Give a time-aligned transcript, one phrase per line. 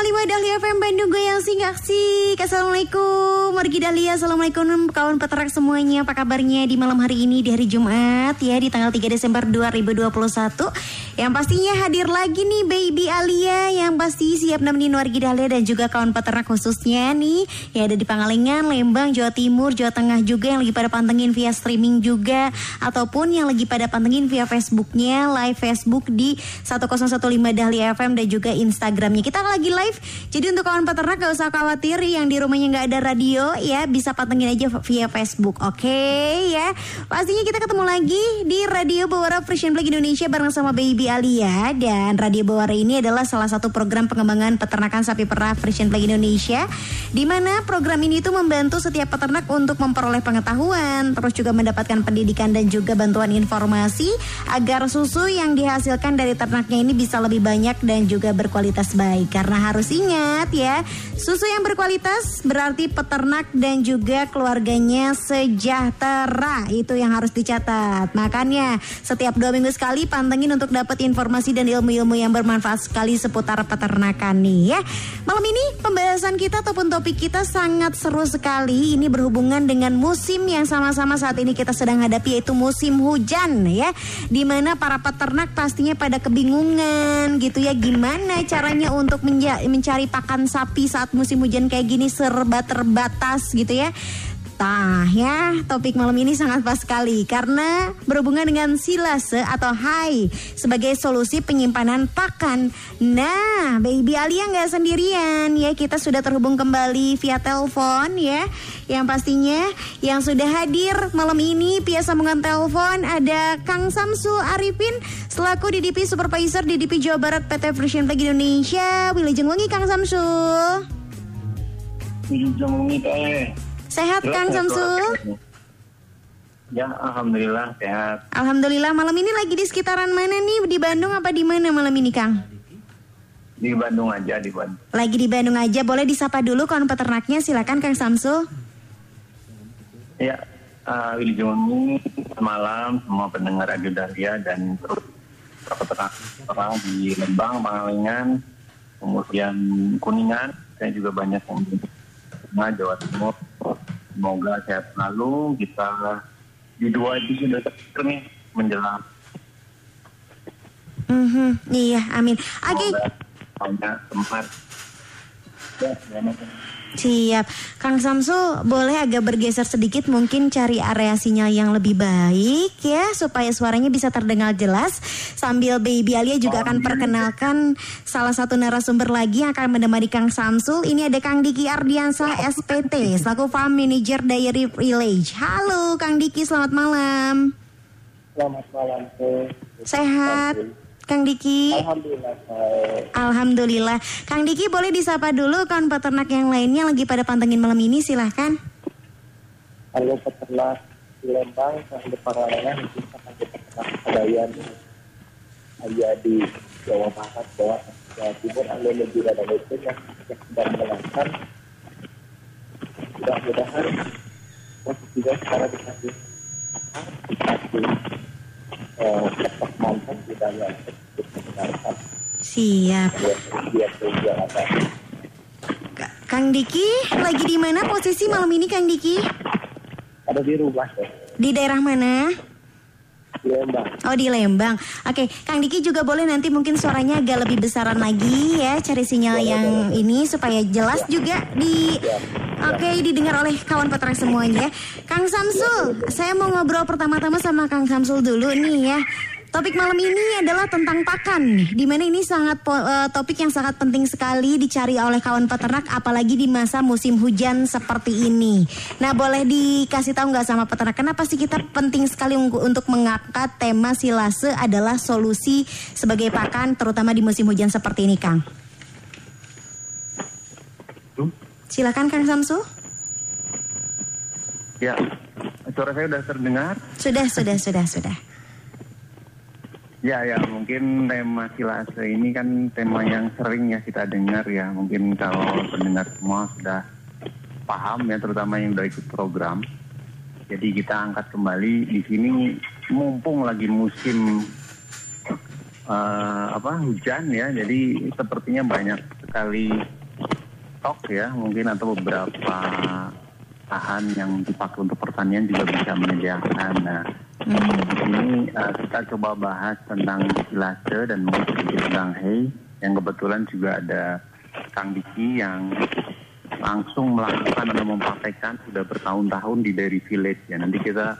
[0.00, 4.88] 101,5 Dahlia FM Bandung gue yang singgah sih Assalamualaikum Margi Dahlia Assalamualaikum.
[4.88, 6.08] Kawan peternak semuanya.
[6.08, 10.08] Apa kabarnya di malam hari ini di hari Jumat ya Di tanggal 3 Desember 2021
[11.20, 15.92] Yang pastinya hadir lagi nih Baby Alia Yang pasti siap nemenin Wargi Dahlia Dan juga
[15.92, 17.44] kawan peternak khususnya nih
[17.76, 21.52] Ya ada di Pangalengan, Lembang, Jawa Timur, Jawa Tengah juga Yang lagi pada pantengin via
[21.52, 22.48] streaming juga
[22.80, 27.20] Ataupun yang lagi pada pantengin via Facebooknya Live Facebook di 1015
[27.52, 29.98] Dahlia FM Dan juga Instagramnya kita lagi live.
[30.32, 34.16] Jadi untuk kawan peternak gak usah khawatir yang di rumahnya nggak ada radio ya bisa
[34.16, 35.60] pantengin aja via Facebook.
[35.60, 36.72] Oke okay, ya.
[37.10, 42.14] Pastinya kita ketemu lagi di Radio Bawara Frisian Flag Indonesia bareng sama Baby Alia dan
[42.14, 46.70] Radio Bawara ini adalah salah satu program pengembangan peternakan sapi perah Frisian Flag Indonesia
[47.10, 52.54] di mana program ini tuh membantu setiap peternak untuk memperoleh pengetahuan, terus juga mendapatkan pendidikan
[52.54, 54.06] dan juga bantuan informasi
[54.54, 59.34] agar susu yang dihasilkan dari ternaknya ini bisa lebih banyak dan juga berkualitas baik.
[59.34, 60.86] Karena harus ingat ya
[61.18, 68.14] susu yang berkualitas berarti peternak dan juga keluarganya sejahtera itu yang harus dicatat.
[68.14, 73.64] Makanya setiap dua minggu sekali pantengin untuk dapat informasi dan ilmu-ilmu yang bermanfaat sekali seputar
[73.64, 74.80] peternakan nih ya.
[75.24, 78.94] Malam ini pembahasan kita ataupun topik kita sangat seru sekali.
[79.00, 83.96] Ini berhubungan dengan musim yang sama-sama saat ini kita sedang hadapi yaitu musim hujan ya.
[84.28, 87.72] Di mana para peternak pastinya pada kebingungan gitu ya.
[87.72, 93.88] Gimana caranya untuk mencari pakan sapi saat musim hujan kayak gini serba terbatas gitu ya.
[94.60, 100.92] Nah ya topik malam ini sangat pas sekali karena berhubungan dengan silase atau hai sebagai
[101.00, 102.68] solusi penyimpanan pakan.
[103.00, 108.44] Nah baby Alia nggak sendirian ya kita sudah terhubung kembali via telepon ya.
[108.84, 109.60] Yang pastinya
[110.04, 114.92] yang sudah hadir malam ini via sambungan telepon ada Kang Samsul Arifin
[115.32, 119.16] selaku DDP Supervisor DDP Jawa Barat PT Frisian Flag Indonesia.
[119.16, 120.84] Wilujeng wengi Kang Samsul.
[122.28, 123.69] Wilujeng wengi Teh.
[123.90, 125.02] Sehat ya, Kang Samsul?
[126.70, 128.30] Ya, alhamdulillah sehat.
[128.30, 128.94] Alhamdulillah.
[128.94, 130.70] Malam ini lagi di sekitaran mana nih?
[130.70, 132.38] Di Bandung apa di mana malam ini, Kang?
[133.58, 134.78] Di Bandung aja, di Bandung.
[134.94, 135.82] Lagi di Bandung aja.
[135.82, 137.42] Boleh disapa dulu kawan peternaknya.
[137.42, 138.46] Silakan Kang Samsul.
[140.22, 140.38] Ya,
[140.86, 141.98] uh, Willy Joni,
[142.38, 145.02] malam semua pendengar Radio Dahlia dan terus
[145.66, 146.12] peternak
[146.46, 148.26] orang di Lembang, Pangalengan,
[149.02, 149.54] kemudian
[149.98, 150.54] Kuningan.
[150.78, 151.60] Saya juga banyak yang
[152.50, 153.34] di Jawa Timur
[154.20, 155.56] Semoga sehat selalu.
[155.56, 156.20] Kita
[156.76, 157.60] di dua itu sudah
[158.04, 158.20] nih
[158.52, 159.00] menjelang.
[161.08, 161.50] Mm -hmm.
[161.72, 162.36] Iya, amin.
[162.36, 162.76] Oke.
[162.76, 162.90] Okay.
[163.56, 164.44] Banyak tempat.
[165.80, 166.20] Ya,
[166.90, 167.46] Siap.
[167.78, 173.54] Kang Samsul boleh agak bergeser sedikit mungkin cari area sinyal yang lebih baik ya supaya
[173.54, 174.98] suaranya bisa terdengar jelas.
[175.38, 180.82] Sambil Baby Alia juga akan perkenalkan salah satu narasumber lagi yang akan menemani Kang Samsul.
[180.82, 185.38] Ini ada Kang Diki Ardiansah SPT selaku Farm Manager Dairy Village.
[185.38, 187.54] Halo Kang Diki, selamat malam.
[188.34, 189.00] Selamat malam.
[189.86, 190.79] Sehat.
[191.10, 191.74] Kang Diki?
[191.74, 192.34] Alhamdulillah.
[193.18, 193.98] Alhamdulillah.
[194.30, 198.54] Kang Diki boleh disapa dulu kan peternak yang lainnya lagi pada pantengin malam ini silahkan.
[199.90, 200.78] Halo peternak
[201.18, 204.50] di Lembang, di Pangalengan, di peternak Kadayan,
[205.82, 206.46] ada di
[206.86, 207.76] Jawa Barat, Jawa,
[208.14, 209.98] Jawa Timur, ada lebih ada yang
[210.30, 211.26] sedang menangkan.
[213.18, 213.86] Mudah-mudahan
[214.86, 216.12] posisinya sekarang dikasih
[217.34, 217.98] dikasih eh,
[219.80, 220.16] mantan
[222.40, 223.12] Siap.
[226.30, 229.18] Kang Diki, lagi di mana posisi malam ini Kang Diki?
[230.30, 230.86] Ada di rumah.
[230.94, 231.06] Ya.
[231.36, 232.30] Di daerah mana?
[233.40, 233.86] Di Lembang.
[234.06, 234.76] Oh di Lembang.
[235.06, 239.42] Oke, Kang Diki juga boleh nanti mungkin suaranya agak lebih besaran lagi ya, cari sinyal
[239.42, 241.18] ya, yang ya, ini supaya jelas ya.
[241.18, 242.18] juga di ya.
[242.60, 244.68] Oke, okay, didengar oleh kawan peternak semuanya.
[245.08, 249.00] Kang Samsul, saya mau ngobrol pertama-tama sama Kang Samsul dulu nih ya.
[249.50, 254.06] Topik malam ini adalah tentang pakan, di mana ini sangat uh, topik yang sangat penting
[254.06, 258.62] sekali dicari oleh kawan peternak, apalagi di masa musim hujan seperti ini.
[259.02, 263.90] Nah, boleh dikasih tahu nggak sama peternak, kenapa sih kita penting sekali untuk mengangkat tema
[263.90, 265.66] silase adalah solusi
[265.98, 268.46] sebagai pakan, terutama di musim hujan seperti ini, Kang?
[271.70, 272.58] Silakan, Kang Samsu.
[274.82, 274.98] Ya,
[275.70, 276.74] suara saya sudah terdengar.
[276.98, 278.16] Sudah, sudah, sudah, sudah.
[280.02, 284.66] Ya, ya, mungkin tema silase ini kan tema yang sering ya kita dengar ya.
[284.74, 286.82] Mungkin kalau pendengar semua sudah
[287.70, 289.62] paham ya, terutama yang sudah ikut program.
[290.50, 292.58] Jadi kita angkat kembali di sini
[292.90, 294.42] mumpung lagi musim
[295.86, 297.46] eh, apa hujan ya.
[297.54, 299.99] Jadi sepertinya banyak sekali
[300.80, 302.56] stok ya, mungkin atau beberapa
[303.70, 306.72] lahan yang dipakai untuk pertanian juga bisa menyediakan.
[306.82, 307.04] Nah,
[307.46, 312.48] ini uh, kita coba bahas tentang silase dan mungkin tentang hay
[312.80, 314.02] yang kebetulan juga ada
[314.72, 315.70] Kang Diki yang
[316.58, 320.58] langsung melakukan atau mempraktekkan sudah bertahun-tahun di Dairy Village ya.
[320.58, 321.14] Nanti kita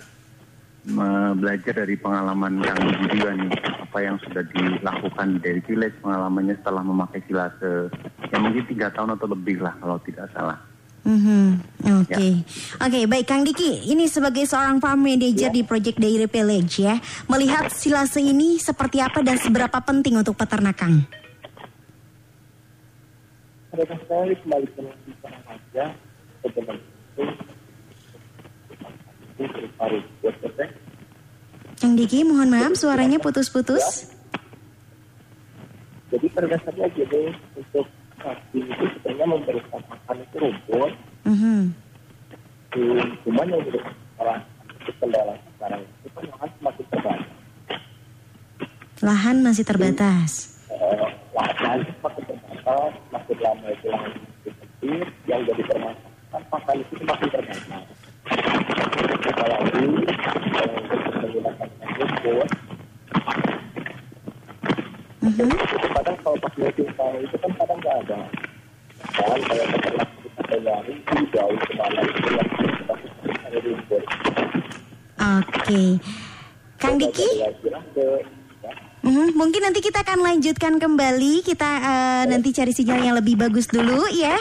[1.37, 2.81] belajar dari pengalaman Kang
[3.11, 3.53] juga nih.
[3.91, 7.91] Apa yang sudah dilakukan di Dairy Village pengalamannya setelah memakai silase
[8.31, 10.59] yang mungkin tiga tahun atau lebih lah kalau tidak salah.
[11.01, 11.57] Mhm,
[12.05, 12.45] Oke,
[12.77, 17.73] oke baik Kang Diki, ini sebagai seorang farm manager di Project Dairy Village ya, melihat
[17.73, 21.09] silase ini seperti apa dan seberapa penting untuk peternakan?
[23.71, 25.87] mereka sekali kembali ke sebenarnya
[26.43, 26.83] itu itu harus
[27.15, 27.55] buat kita
[31.81, 34.13] Kang Diki, mohon maaf suaranya putus-putus.
[36.11, 37.87] jadi pada dasarnya gini untuk
[38.19, 40.93] sapi itu sebenarnya memberikan makan itu rumput
[41.23, 41.61] Mhm,
[42.71, 44.39] Hmm, cuman yang jadi masalah
[44.75, 47.29] itu kendala sekarang itu kan lahan semakin terbatas
[49.01, 50.31] Lahan masih terbatas.
[50.69, 56.95] Eh, lahan semakin terbatas semakin lama itu lahan semakin sempit yang jadi permasalahan pakan itu
[56.99, 57.85] semakin terbatas
[59.21, 59.85] apalagi
[65.21, 68.21] menggunakan kadang kalau pas itu kan kadang nggak ada
[69.21, 72.95] kayak peternak kita dari itu jauh ke mana itu yang kita
[73.45, 73.59] ada
[75.21, 76.01] Oke,
[76.81, 77.29] Kang Diki.
[79.01, 81.41] Mhm, mungkin nanti kita akan lanjutkan kembali.
[81.41, 84.37] Kita eh, nanti cari sinyal yang lebih bagus dulu ya,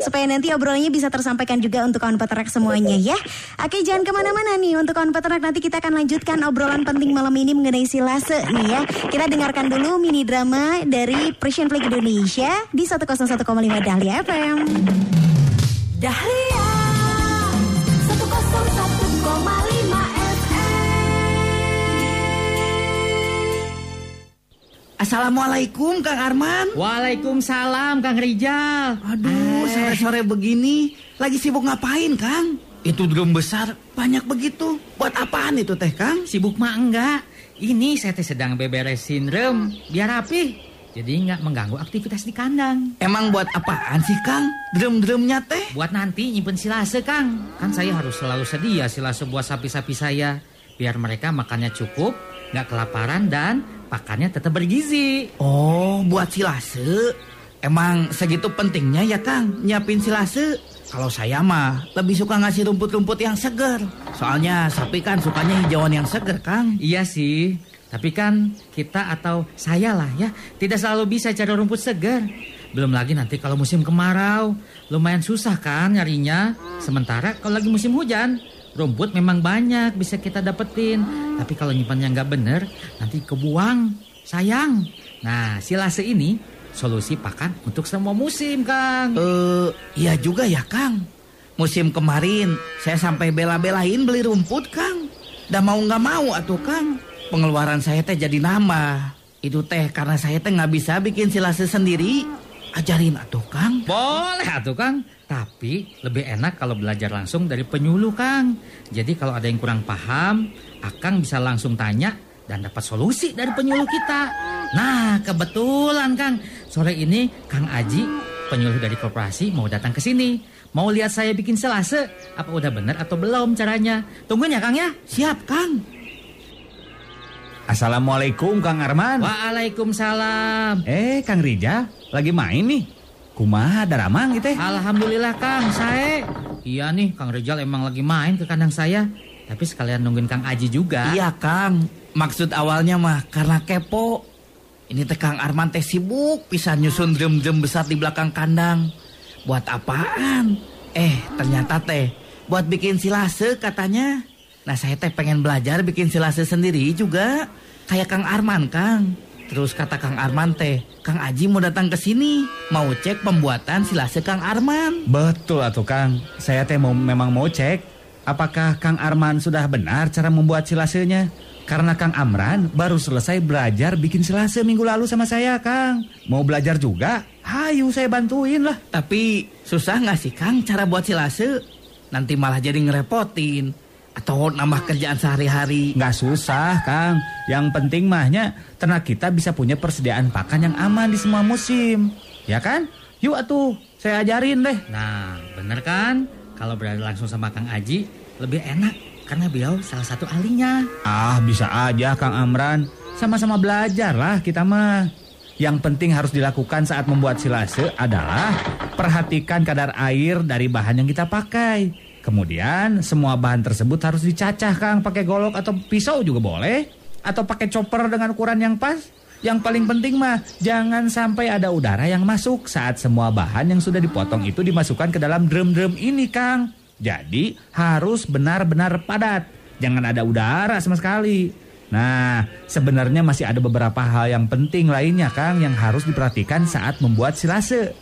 [0.00, 3.18] supaya nanti obrolannya bisa tersampaikan juga untuk kawan peternak semuanya ya.
[3.60, 5.44] Oke, jangan ke mana-mana nih untuk kawan peternak.
[5.44, 8.80] Nanti kita akan lanjutkan obrolan penting malam ini mengenai silase nih ya.
[8.88, 13.44] Kita dengarkan dulu mini drama dari Persian Flag Indonesia di 101,5
[13.84, 14.56] Dahlia FM.
[15.98, 16.37] Dahlia
[24.98, 26.74] Assalamualaikum Kang Arman.
[26.74, 28.98] Waalaikumsalam Kang Rijal.
[28.98, 30.90] Aduh, sore-sore begini
[31.22, 32.58] lagi sibuk ngapain, Kang?
[32.82, 34.74] Itu drum besar banyak begitu.
[34.98, 36.26] Buat apaan itu teh, Kang?
[36.26, 37.22] Sibuk mah enggak.
[37.62, 40.66] Ini saya teh sedang beberesin rem biar rapi.
[40.98, 42.98] Jadi nggak mengganggu aktivitas di kandang.
[42.98, 44.50] Emang buat apaan sih, Kang?
[44.74, 45.78] Drum-drumnya teh?
[45.78, 47.54] Buat nanti nyimpen silase, Kang.
[47.62, 50.42] Kan saya harus selalu sedia silase buat sapi-sapi saya.
[50.78, 52.14] Biar mereka makannya cukup,
[52.54, 55.26] nggak kelaparan dan pakannya tetap bergizi.
[55.42, 57.18] Oh, buat silase.
[57.58, 60.62] Emang segitu pentingnya ya, Kang, nyiapin silase?
[60.88, 63.82] Kalau saya mah lebih suka ngasih rumput-rumput yang seger.
[64.14, 66.78] Soalnya sapi kan sukanya hijauan yang seger, Kang.
[66.78, 67.58] Iya sih,
[67.90, 70.28] tapi kan kita atau saya lah ya
[70.60, 72.22] tidak selalu bisa cari rumput segar.
[72.72, 74.52] Belum lagi nanti kalau musim kemarau,
[74.92, 76.52] lumayan susah kan nyarinya.
[76.78, 78.40] Sementara kalau lagi musim hujan,
[78.78, 81.02] rumput memang banyak bisa kita dapetin.
[81.36, 82.60] Tapi kalau nyimpannya nggak bener,
[83.02, 84.86] nanti kebuang, sayang.
[85.26, 86.38] Nah, silase ini
[86.70, 89.18] solusi pakan untuk semua musim, Kang.
[89.18, 89.68] Eh,
[89.98, 91.02] iya juga ya, Kang.
[91.58, 95.10] Musim kemarin saya sampai bela-belain beli rumput, Kang.
[95.50, 97.02] Dah mau nggak mau atuh, Kang.
[97.34, 99.18] Pengeluaran saya teh jadi nambah.
[99.42, 102.22] Itu teh karena saya teh nggak bisa bikin silase sendiri.
[102.78, 103.82] Ajarin atuh, Kang.
[103.82, 108.56] Boleh atuh Kang, tapi lebih enak kalau belajar langsung dari penyuluh Kang.
[108.88, 110.48] Jadi kalau ada yang kurang paham,
[110.80, 112.16] Akang bisa langsung tanya
[112.48, 114.20] dan dapat solusi dari penyuluh kita.
[114.72, 116.40] Nah, kebetulan Kang,
[116.72, 118.08] sore ini Kang Aji,
[118.48, 120.40] penyuluh dari koperasi mau datang ke sini.
[120.72, 124.08] Mau lihat saya bikin selase, apa udah bener atau belum caranya?
[124.24, 124.88] Tungguin ya Kang ya.
[125.04, 125.84] Siap, Kang.
[127.68, 129.20] Assalamualaikum Kang Arman.
[129.20, 130.88] Waalaikumsalam.
[130.88, 131.84] Eh, Kang Rijal,
[132.16, 132.97] lagi main nih.
[133.38, 136.26] Kumaha daramang gitu Alhamdulillah Kang, saya.
[136.66, 139.06] Iya nih, Kang Rizal emang lagi main ke kandang saya.
[139.46, 141.14] Tapi sekalian nungguin Kang Aji juga.
[141.14, 141.86] Iya, Kang.
[142.18, 144.26] Maksud awalnya mah karena kepo.
[144.90, 148.90] Ini teh Kang Arman teh sibuk bisa nyusun drum-drum besar di belakang kandang.
[149.46, 150.58] Buat apaan?
[150.98, 152.10] Eh, ternyata teh
[152.50, 154.18] buat bikin silase katanya.
[154.66, 157.46] Nah, saya teh pengen belajar bikin silase sendiri juga.
[157.86, 159.27] Kayak Kang Arman, Kang.
[159.48, 164.20] Terus kata Kang Arman teh, Kang Aji mau datang ke sini, mau cek pembuatan silase
[164.20, 165.08] Kang Arman.
[165.08, 166.20] Betul atuh Kang.
[166.36, 167.96] Saya teh mau memang mau cek.
[168.28, 171.32] apakah Kang Arman sudah benar cara membuat silasenya?
[171.64, 176.04] Karena Kang Amran baru selesai belajar bikin silase minggu lalu sama saya, Kang.
[176.28, 177.24] Mau belajar juga?
[177.40, 178.76] Hayu saya bantuin lah.
[178.92, 181.64] Tapi susah nggak sih Kang cara buat silase?
[182.12, 183.87] Nanti malah jadi ngerepotin.
[184.18, 185.94] Atau nambah kerjaan sehari-hari.
[185.94, 187.22] Nggak susah, Kang.
[187.46, 192.10] Yang penting mahnya ternak kita bisa punya persediaan pakan yang aman di semua musim.
[192.50, 192.90] Ya kan?
[193.22, 194.78] Yuk atuh, saya ajarin deh.
[194.90, 196.26] Nah, bener kan?
[196.58, 198.10] Kalau berada langsung sama Kang Aji,
[198.42, 198.94] lebih enak.
[199.28, 200.82] Karena beliau salah satu ahlinya.
[201.06, 202.90] Ah, bisa aja Kang Amran.
[203.14, 205.06] Sama-sama belajar lah kita mah.
[205.58, 208.54] Yang penting harus dilakukan saat membuat silase adalah
[208.94, 212.07] perhatikan kadar air dari bahan yang kita pakai.
[212.28, 216.84] Kemudian semua bahan tersebut harus dicacah Kang pakai golok atau pisau juga boleh.
[217.24, 219.00] Atau pakai chopper dengan ukuran yang pas.
[219.40, 223.96] Yang paling penting mah jangan sampai ada udara yang masuk saat semua bahan yang sudah
[223.96, 226.68] dipotong itu dimasukkan ke dalam drum-drum ini Kang.
[227.00, 229.48] Jadi harus benar-benar padat.
[229.80, 231.48] Jangan ada udara sama sekali.
[231.88, 237.40] Nah, sebenarnya masih ada beberapa hal yang penting lainnya Kang yang harus diperhatikan saat membuat
[237.40, 237.96] silase.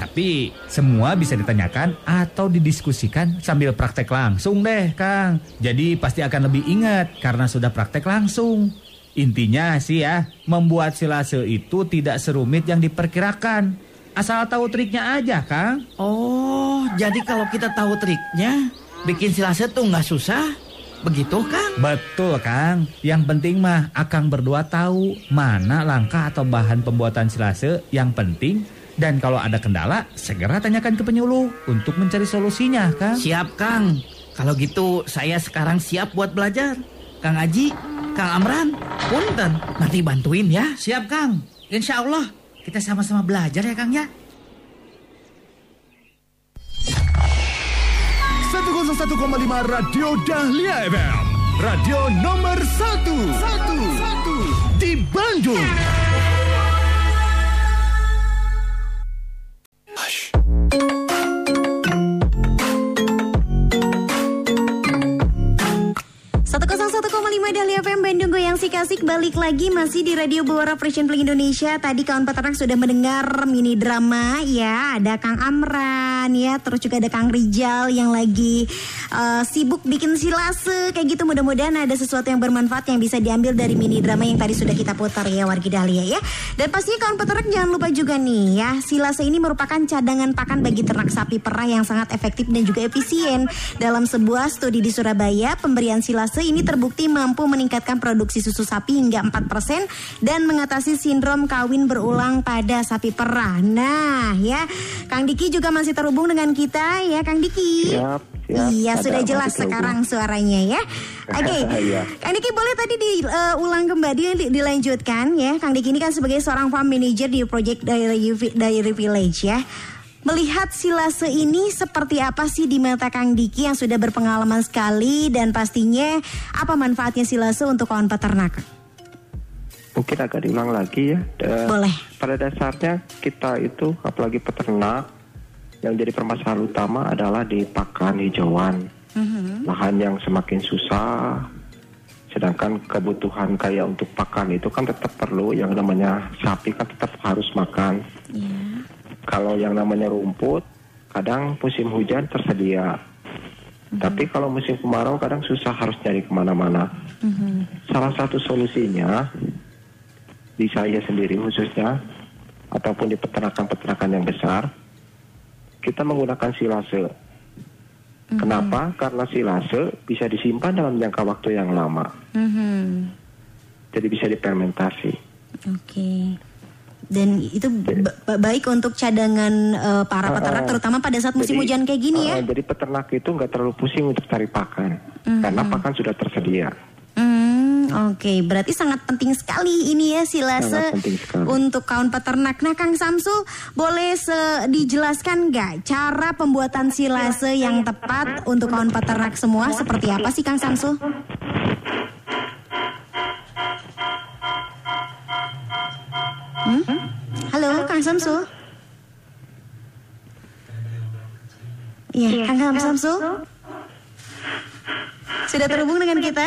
[0.00, 5.44] Tapi semua bisa ditanyakan atau didiskusikan sambil praktek langsung deh Kang.
[5.60, 8.72] Jadi pasti akan lebih ingat karena sudah praktek langsung.
[9.12, 13.76] Intinya sih ya, membuat silase itu tidak serumit yang diperkirakan.
[14.16, 15.84] Asal tahu triknya aja, Kang.
[16.00, 18.72] Oh, jadi kalau kita tahu triknya,
[19.04, 20.56] bikin silase tuh nggak susah.
[21.04, 21.72] Begitu, Kang?
[21.76, 22.88] Betul, Kang.
[23.04, 28.64] Yang penting mah Akang berdua tahu mana langkah atau bahan pembuatan silase yang penting
[29.00, 33.16] dan kalau ada kendala, segera tanyakan ke penyuluh untuk mencari solusinya, Kang.
[33.16, 33.96] Siap, Kang.
[34.36, 36.76] Kalau gitu saya sekarang siap buat belajar.
[37.24, 37.72] Kang Aji,
[38.12, 38.76] Kang Amran,
[39.08, 40.76] punten, nanti bantuin ya.
[40.76, 41.40] Siap, Kang.
[41.72, 42.28] Insya Allah.
[42.60, 44.04] Kita sama-sama belajar ya Kang ya.
[48.52, 49.16] 101,5
[49.64, 51.24] Radio Dahlia FM.
[51.60, 53.08] Radio nomor 1.
[53.08, 54.80] 1.
[54.80, 56.09] Di Bandung.
[69.00, 71.80] Sikasik balik lagi masih di Radio Bawara Fresh Indonesia.
[71.80, 77.08] Tadi kawan peternak sudah mendengar mini drama ya, ada Kang Amran ya, terus juga ada
[77.08, 78.68] Kang Rijal yang lagi
[79.14, 81.24] uh, sibuk bikin silase kayak gitu.
[81.24, 84.92] Mudah-mudahan ada sesuatu yang bermanfaat yang bisa diambil dari mini drama yang tadi sudah kita
[84.92, 86.20] putar ya wargi Dahlia ya.
[86.60, 90.82] Dan pastinya kawan peternak jangan lupa juga nih ya, silase ini merupakan cadangan pakan bagi
[90.84, 93.48] ternak sapi perah yang sangat efektif dan juga efisien.
[93.80, 99.22] Dalam sebuah studi di Surabaya, pemberian silase ini terbukti mampu meningkatkan produksi susu sapi hingga
[99.30, 103.62] 4% dan mengatasi sindrom kawin berulang pada sapi perah.
[103.62, 104.66] Nah, ya,
[105.06, 107.94] Kang Diki juga masih terhubung dengan kita ya, Kang Diki.
[107.94, 108.18] Siap,
[108.50, 108.66] siap.
[108.66, 110.82] Iya, Ada sudah jelas sekarang suaranya ya.
[111.30, 111.54] Oke.
[111.86, 112.02] Iya.
[112.18, 115.54] Kang Diki boleh tadi diulang kembali di- dilanjutkan ya.
[115.62, 118.18] Kang Diki ini kan sebagai seorang farm manager di Project Dairy,
[118.50, 119.62] Dairy Village ya.
[120.26, 125.54] Melihat silase ini seperti apa sih di mata Kang Diki yang sudah berpengalaman sekali dan
[125.54, 126.18] pastinya
[126.50, 128.58] apa manfaatnya silase untuk kawan peternak?
[129.94, 131.22] Mungkin agak diulang lagi ya.
[131.38, 131.94] Da- Boleh.
[132.18, 135.19] Pada dasarnya kita itu apalagi peternak
[135.80, 138.84] yang jadi permasalahan utama adalah di pakan hijauan.
[139.66, 141.40] Lahan yang semakin susah,
[142.30, 145.56] sedangkan kebutuhan kayak untuk pakan itu kan tetap perlu.
[145.56, 148.04] Yang namanya sapi kan tetap harus makan.
[149.26, 150.62] Kalau yang namanya rumput,
[151.10, 153.00] kadang musim hujan tersedia.
[153.90, 156.86] Tapi kalau musim kemarau kadang susah harus nyari ke mana-mana.
[157.90, 159.26] Salah satu solusinya
[160.54, 161.98] di saya sendiri khususnya
[162.70, 164.70] ataupun di peternakan-peternakan yang besar
[165.80, 167.08] kita menggunakan silase.
[168.30, 168.94] Kenapa?
[168.94, 172.06] Karena silase bisa disimpan dalam jangka waktu yang lama.
[172.30, 173.10] Mhm.
[173.90, 175.10] Jadi bisa difermentasi.
[175.66, 176.38] Oke.
[177.10, 180.68] Dan itu ba- ba- baik untuk cadangan eh, para peternak ah.
[180.70, 182.38] terutama pada saat musim Jadi, hujan kayak gini ya.
[182.38, 184.94] uh, jadi peternak itu nggak terlalu pusing untuk cari pakan.
[185.26, 186.70] Karena pakan sudah tersedia.
[187.18, 187.49] Hmm,
[187.90, 188.32] oke.
[188.46, 190.94] Berarti sangat penting sekali ini ya silase
[191.46, 192.62] untuk kaum peternak.
[192.62, 193.44] Nah, Kang Samsul,
[193.74, 194.14] boleh
[194.70, 200.58] dijelaskan nggak cara pembuatan silase yang tepat untuk kaum peternak semua seperti apa sih Kang
[200.58, 200.96] Samsul?
[206.60, 206.82] Hmm?
[207.50, 208.46] Halo, Kang Samsul.
[212.10, 213.46] Iya, Kang Samsul.
[215.50, 216.46] Sudah terhubung dengan kita?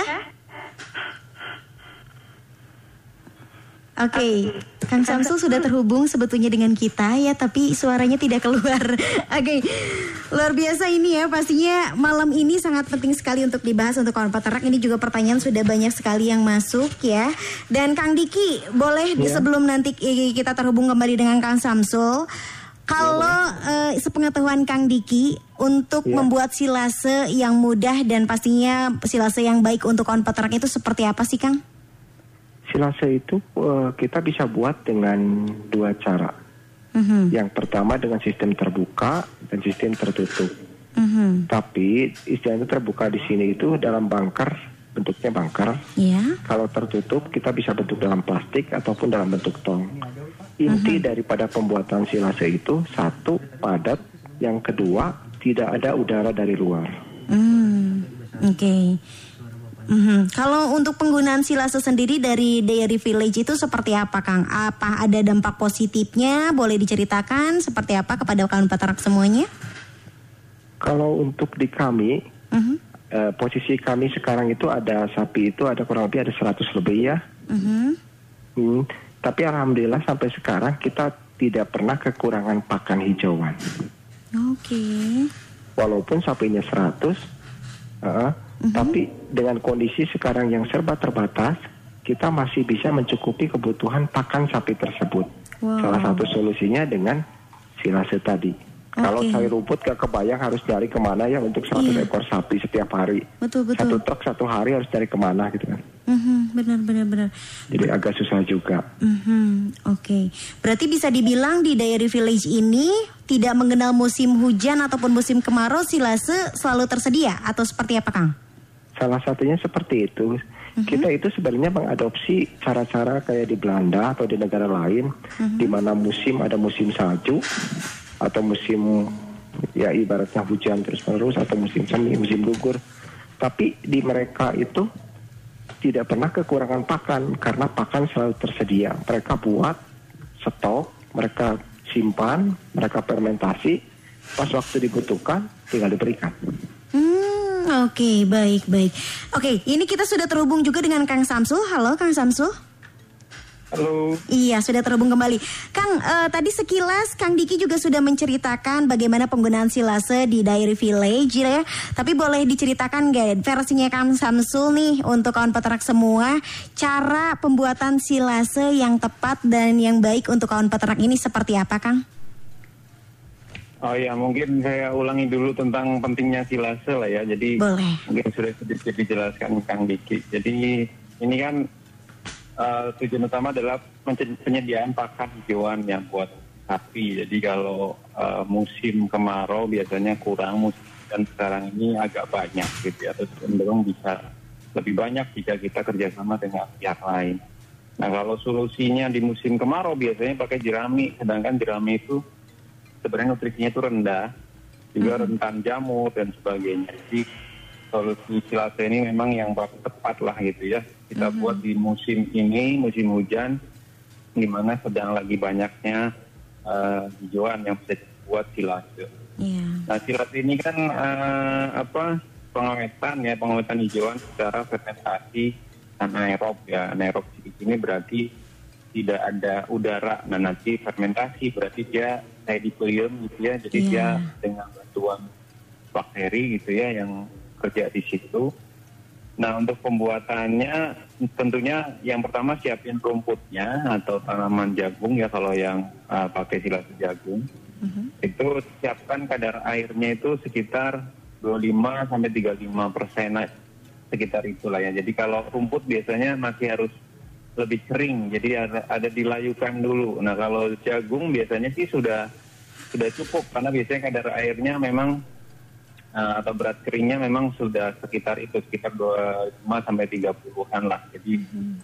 [4.03, 4.51] Oke,
[4.91, 9.00] Kang Samsul sudah terhubung sebetulnya dengan kita ya, tapi suaranya tidak keluar.
[9.39, 9.63] Oke,
[10.27, 11.31] luar biasa ini ya.
[11.31, 14.60] Pastinya malam ini sangat penting sekali untuk dibahas untuk kawan peternak.
[14.67, 17.31] Ini juga pertanyaan sudah banyak sekali yang masuk ya.
[17.72, 19.95] Dan Kang Diki, boleh di sebelum nanti
[20.36, 22.27] kita terhubung kembali dengan Kang Samsul.
[22.83, 29.88] Kalau eh, sepengetahuan Kang Diki untuk membuat silase yang mudah dan pastinya silase yang baik
[29.88, 31.63] untuk kawan peternak itu seperti apa sih Kang?
[32.74, 36.34] Silase itu eh, kita bisa buat dengan dua cara.
[36.94, 40.50] Mhm, Yang pertama dengan sistem terbuka dan sistem tertutup.
[40.98, 41.46] mhm.
[41.50, 44.50] Tapi istilahnya terbuka di sini itu dalam bunker,
[44.94, 45.70] bentuknya bunker.
[45.98, 46.22] Ya.
[46.46, 49.89] Kalau tertutup kita bisa bentuk dalam plastik ataupun dalam bentuk tong.
[50.62, 53.98] Inti daripada pembuatan silase itu satu padat,
[54.38, 55.10] yang kedua
[55.42, 56.86] tidak ada udara dari luar.
[57.25, 58.06] Hmm,
[58.38, 59.01] oke.
[59.83, 60.31] Mhm.
[60.31, 64.47] Kalau untuk penggunaan silase sendiri dari Dairy Village itu seperti apa, Kang?
[64.47, 66.55] Apa ada dampak positifnya?
[66.55, 69.45] Boleh diceritakan seperti apa kepada kawan peternak semuanya?
[70.79, 72.75] Kalau untuk di kami, Mhm,
[73.09, 77.17] eh, posisi kami sekarang itu ada sapi itu ada kurang lebih ada 100 lebih ya.
[77.49, 77.97] mhm.
[78.53, 78.81] Hmm,
[79.19, 83.57] tapi alhamdulillah sampai sekarang kita tidak pernah kekurangan pakan hijauan.
[84.53, 84.83] Oke.
[85.73, 87.17] Walaupun sapinya 100,
[88.63, 91.60] eh, tapi dengan kondisi sekarang yang serba terbatas,
[92.03, 95.27] kita masih bisa mencukupi kebutuhan pakan sapi tersebut.
[95.63, 95.79] Wow.
[95.79, 97.24] Salah satu solusinya dengan
[97.79, 98.51] silase tadi.
[98.93, 99.34] Kalau Oke.
[99.34, 102.05] saya rumput gak kebayang harus cari ke mana ya untuk 100 Iya.
[102.05, 103.25] ekor sapi setiap hari.
[103.41, 104.05] Betul Satu betul.
[104.05, 105.82] truk satu hari harus cari ke mana gitu kan.
[106.03, 107.29] Mhm, benar benar benar.
[107.74, 108.86] Jadi agak susah juga.
[109.01, 110.29] Mhm, Oke,
[110.62, 112.91] berarti bisa dibilang di Dairy Village ini
[113.25, 118.29] tidak mengenal musim hujan ataupun musim kemarau, silase selalu tersedia atau seperti apa, Kang?
[119.03, 120.39] Salah satunya seperti itu.
[120.74, 125.12] Kita itu sebenarnya mengadopsi cara-cara kayak di Belanda atau di negara lain,
[125.60, 127.43] di mana musim ada musim salju
[128.15, 129.12] atau musim
[129.75, 132.79] ya ibaratnya hujan terus menerus atau musim semi, musim gugur.
[133.36, 134.88] Tapi di mereka itu
[135.83, 138.96] tidak pernah kekurangan pakan karena pakan selalu tersedia.
[139.03, 139.75] Mereka buat
[140.39, 141.59] stok, mereka
[141.92, 143.83] simpan, mereka fermentasi,
[144.39, 146.31] pas waktu dibutuhkan tinggal diberikan.
[146.96, 147.23] Hmm,
[147.65, 148.91] oke, baik, baik.
[149.35, 151.59] Oke, ini kita sudah terhubung juga dengan Kang Samsul.
[151.71, 152.51] Halo, Kang Samsul.
[153.73, 154.13] Halo.
[154.29, 155.41] Iya, sudah terhubung kembali.
[155.73, 161.41] Kang, eh, tadi sekilas Kang Diki juga sudah menceritakan bagaimana penggunaan silase di Dairy Village
[161.41, 161.65] ya.
[161.97, 166.37] Tapi boleh diceritakan nggak versinya Kang Samsul nih untuk kawan peternak semua,
[166.77, 172.05] cara pembuatan silase yang tepat dan yang baik untuk kawan peternak ini seperti apa, Kang?
[173.83, 177.27] Oh ya, mungkin saya ulangi dulu tentang pentingnya silase lah ya.
[177.27, 178.00] Jadi Boleh.
[178.07, 180.24] mungkin sudah sedikit dijelaskan Kang Diki.
[180.31, 180.87] Jadi
[181.19, 181.67] ini kan
[182.63, 183.83] eh, tujuan utama adalah
[184.48, 186.31] penyediaan pakan hijauan yang buat
[186.63, 187.27] sapi.
[187.27, 193.11] Jadi kalau eh, musim kemarau biasanya kurang, musim dan sekarang ini agak banyak gitu ya.
[193.19, 194.31] Terus cenderung bisa
[194.79, 197.35] lebih banyak jika kita kerjasama dengan pihak lain.
[198.00, 202.24] Nah kalau solusinya di musim kemarau biasanya pakai jerami, sedangkan jerami itu
[203.03, 204.25] sebenarnya nutrisinya itu rendah,
[204.96, 206.89] juga rentan jamur dan sebagainya.
[206.89, 207.27] Jadi
[207.92, 210.81] solusi silase ini memang yang paling tepat lah gitu ya.
[211.11, 213.61] Kita buat di musim ini, musim hujan,
[214.33, 216.16] di mana sedang lagi banyaknya
[216.66, 219.05] eh, hijauan yang bisa dibuat silase.
[219.37, 219.68] Iya.
[219.85, 222.18] Nah silase ini kan eh, apa
[222.53, 225.57] pengawetan ya pengawetan hijauan secara fermentasi
[225.98, 228.29] anaerob ya anaerob di sini berarti
[228.94, 230.22] tidak ada udara.
[230.29, 233.53] Nah nanti fermentasi berarti dia edibilium gitu ya.
[233.58, 233.90] Jadi Iya.
[233.90, 234.08] dia
[234.40, 235.22] dengan bantuan
[235.90, 237.25] bakteri gitu ya yang
[237.60, 238.53] kerja di situ.
[239.34, 240.94] Nah untuk pembuatannya
[241.34, 247.42] tentunya yang pertama siapin rumputnya atau tanaman jagung ya kalau yang eh, pakai silase jagung.
[248.24, 251.03] Itu siapkan kadar airnya itu sekitar
[251.44, 253.29] 25 sampai 35 persen
[254.08, 254.96] sekitar itulah ya.
[254.96, 256.94] Jadi kalau rumput biasanya masih harus
[257.53, 260.18] lebih kering, jadi ada, ada dilayukan dulu.
[260.25, 262.25] Nah kalau jagung biasanya sih sudah
[262.89, 265.22] sudah cukup karena biasanya kadar airnya memang
[266.18, 271.01] eh, atau berat keringnya memang sudah sekitar itu sekitar 25 sampai 30-an lah.
[271.13, 271.33] Jadi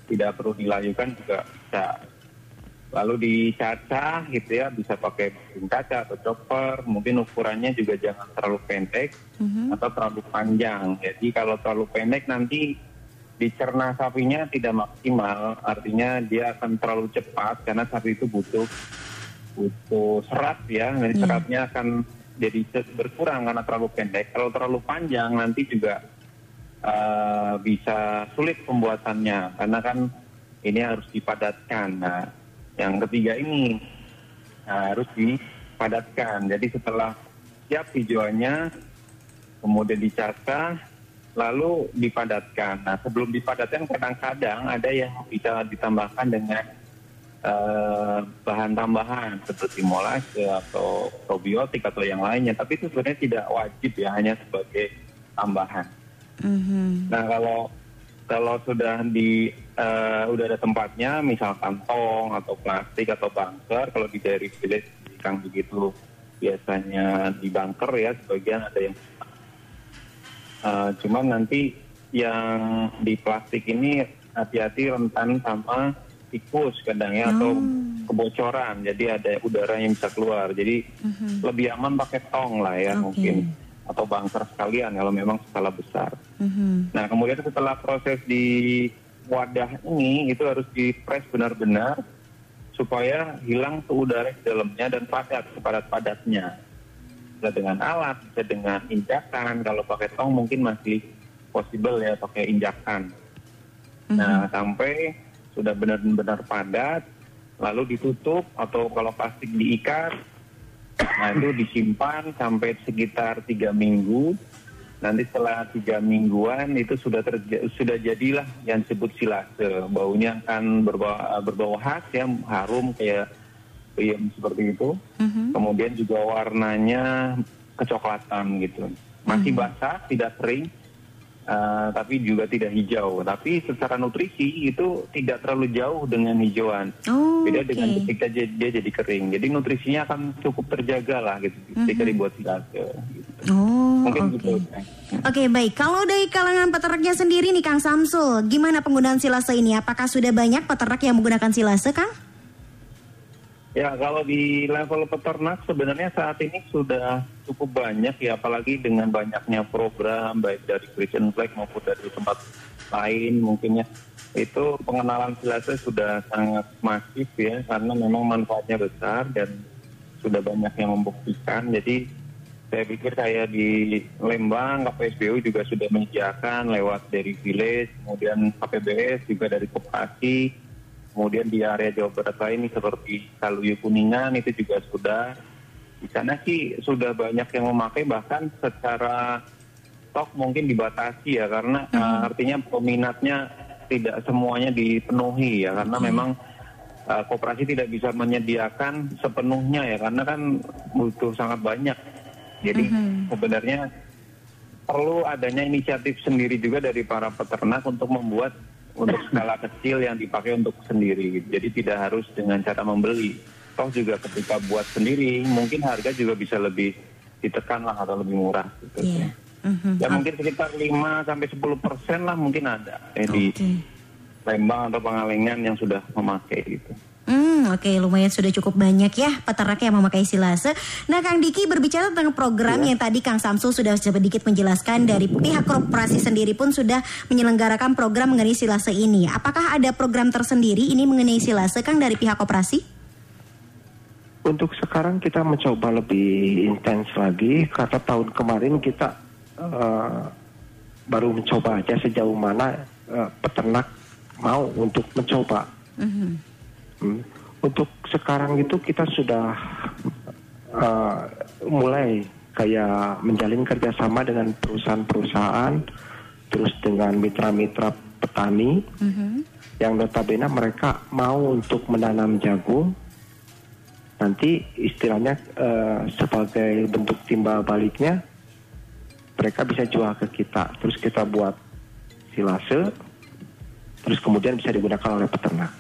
[0.10, 1.84] tidak perlu dilayukan juga bisa
[2.90, 8.58] lalu dicacah gitu ya bisa pakai mesin kaca atau chopper mungkin ukurannya juga jangan terlalu
[8.66, 9.14] pendek
[9.78, 12.89] atau terlalu panjang jadi kalau terlalu pendek nanti
[13.40, 18.68] dicerna sapinya tidak maksimal artinya dia akan terlalu cepat karena sapi itu butuh
[19.56, 22.04] butuh serat ya jadi seratnya akan
[22.36, 22.60] jadi
[23.00, 26.04] berkurang karena terlalu pendek kalau terlalu panjang nanti juga
[26.84, 30.12] eh, bisa sulit pembuatannya karena kan
[30.64, 31.90] ini harus dipadatkan.
[32.00, 32.28] Nah,
[32.76, 33.80] yang ketiga ini
[34.68, 36.52] nah, harus dipadatkan.
[36.52, 37.16] Jadi setelah
[37.70, 38.72] siap hijauannya,
[39.64, 40.80] kemudian dicacah,
[41.38, 42.82] lalu dipadatkan.
[42.86, 46.66] Nah, sebelum dipadatkan kadang-kadang ada yang bisa ditambahkan dengan
[47.46, 52.58] eh, bahan tambahan seperti molase atau probiotik atau yang lainnya.
[52.58, 54.92] Tapi itu sebenarnya tidak wajib ya, hanya sebagai
[55.38, 55.88] tambahan.
[56.44, 57.12] Mhm.
[57.12, 57.60] Nah kalau
[58.30, 64.20] kalau sudah di eh, udah ada tempatnya, misalkan tong atau plastik atau bunker, kalau di
[64.22, 65.94] dari village di Kang begitu
[66.40, 68.96] biasanya di bunker ya, sebagian ada yang
[70.60, 71.72] Eh, cuman nanti
[72.12, 74.04] yang di plastik ini
[74.36, 75.96] hati-hati rentan sama
[76.30, 77.64] tikus kadang ya atau
[78.10, 80.50] kebocoran, jadi ada udara yang bisa keluar.
[80.52, 80.86] Jadi
[81.46, 83.02] lebih aman pakai tong lah ya Oke.
[83.06, 83.36] mungkin
[83.90, 86.14] atau bunker sekalian kalau memang skala besar.
[86.38, 86.94] Mhm.
[86.94, 88.86] Nah, kemudian setelah proses di
[89.30, 92.02] wadah ini itu harus di-press benar-benar
[92.74, 96.69] supaya hilang tuh udara di dalamnya dan padat sepadat-padatnya.
[97.40, 99.64] Bisa dengan alat, bisa dengan injakan.
[99.64, 101.00] Kalau pakai tong mungkin masih
[101.56, 103.16] possible ya pakai injakan.
[104.12, 105.16] Nah, sampai
[105.56, 107.08] sudah benar-benar padat,
[107.64, 110.20] lalu ditutup atau kalau plastik diikat,
[111.00, 114.36] nah itu disimpan sampai sekitar tiga minggu.
[115.00, 119.88] Nanti setelah tiga mingguan itu sudah terja- sudah jadilah yang disebut silase.
[119.88, 123.32] Baunya akan berbau, berbau khas ya, harum kayak
[124.00, 124.96] peyem seperti itu.
[125.52, 127.36] Kemudian juga warnanya
[127.76, 128.88] kecoklatan gitu.
[129.28, 130.72] Masih basah, tidak kering,
[131.46, 133.20] eh, tapi juga tidak hijau.
[133.22, 136.96] Tapi secara nutrisi itu tidak terlalu jauh dengan hijauan.
[137.12, 137.70] Oh, Beda oke.
[137.70, 139.36] dengan ketika dia, dia jadi kering.
[139.36, 142.84] Jadi nutrisinya akan cukup terjaga lah gitu ketika dibuat silase.
[143.12, 143.32] Gitu.
[143.52, 144.34] Oh, Mungkin oke.
[144.40, 144.50] gitu.
[145.24, 145.74] Oke, baik.
[145.74, 149.74] Kalau dari kalangan peternaknya sendiri nih, Kang Samsul, gimana penggunaan silase ini?
[149.74, 152.10] Apakah sudah banyak peternak yang menggunakan silase, Kang?
[153.78, 159.62] Ya kalau di level peternak sebenarnya saat ini sudah cukup banyak ya apalagi dengan banyaknya
[159.70, 162.42] program baik dari Christian Flag maupun dari tempat
[162.90, 163.88] lain mungkin ya.
[164.34, 169.62] Itu pengenalan silase sudah sangat masif ya karena memang manfaatnya besar dan
[170.18, 171.70] sudah banyak yang membuktikan.
[171.70, 172.10] Jadi
[172.70, 179.46] saya pikir kayak di Lembang KPSBU juga sudah menyediakan lewat dari village kemudian KPBS juga
[179.50, 180.69] dari koperasi
[181.14, 185.24] Kemudian di area Jawa Barat lain seperti Kaluyu Kuningan itu juga sudah.
[186.00, 189.44] Di sana sih sudah banyak yang memakai bahkan secara
[190.10, 193.52] stok mungkin dibatasi ya karena uh, artinya peminatnya
[193.92, 196.30] tidak semuanya dipenuhi ya karena memang
[197.10, 200.40] uh, koperasi tidak bisa menyediakan sepenuhnya ya karena kan
[200.96, 201.98] butuh sangat banyak.
[202.60, 202.92] Jadi
[203.32, 203.88] sebenarnya
[204.84, 208.52] perlu adanya inisiatif sendiri juga dari para peternak untuk membuat
[208.96, 211.44] untuk skala kecil yang dipakai untuk sendiri.
[211.46, 213.38] Jadi tidak harus dengan cara membeli.
[213.78, 216.96] Toh juga ketika buat sendiri, mungkin harga juga bisa lebih
[217.40, 218.68] ditekan lah atau lebih murah.
[218.84, 219.20] Gitu.
[219.20, 219.28] Iya.
[219.60, 220.00] Mhm.
[220.00, 223.72] Ya mungkin sekitar 5 sampai 10 persen lah mungkin ada eh, di Oke.
[224.48, 226.92] Lembang atau Pengalengan yang sudah memakai gitu.
[227.30, 230.74] Hmm, oke lumayan sudah cukup banyak ya peternak yang memakai silase.
[231.06, 235.62] Nah, Kang Diki berbicara tentang program yang tadi Kang Samsul sudah sedikit menjelaskan dari pihak
[235.62, 239.30] korporasi sendiri pun sudah menyelenggarakan program mengenai silase ini.
[239.30, 242.98] Apakah ada program tersendiri ini mengenai silase Kang dari pihak koperasi?
[244.50, 249.14] Untuk sekarang kita mencoba lebih intens lagi karena tahun kemarin kita
[249.62, 250.22] eh,
[251.06, 252.74] baru mencoba aja sejauh mana
[253.06, 253.86] eh, peternak
[254.42, 255.70] mau untuk mencoba.
[256.02, 256.49] Hmm.
[257.60, 259.56] Untuk sekarang itu kita sudah
[260.72, 261.22] eh,
[261.68, 262.24] mulai
[262.56, 265.74] kayak menjalin kerjasama dengan perusahaan-perusahaan,
[266.52, 268.84] terus dengan mitra-mitra petani.
[269.80, 272.92] Yang notabene mereka mau untuk menanam jagung.
[274.20, 278.20] Nanti istilahnya eh, sebagai bentuk timbal baliknya
[279.40, 280.76] mereka bisa jual ke kita.
[280.84, 281.56] Terus kita buat
[282.36, 282.92] silase
[284.00, 285.72] terus kemudian bisa digunakan oleh peternak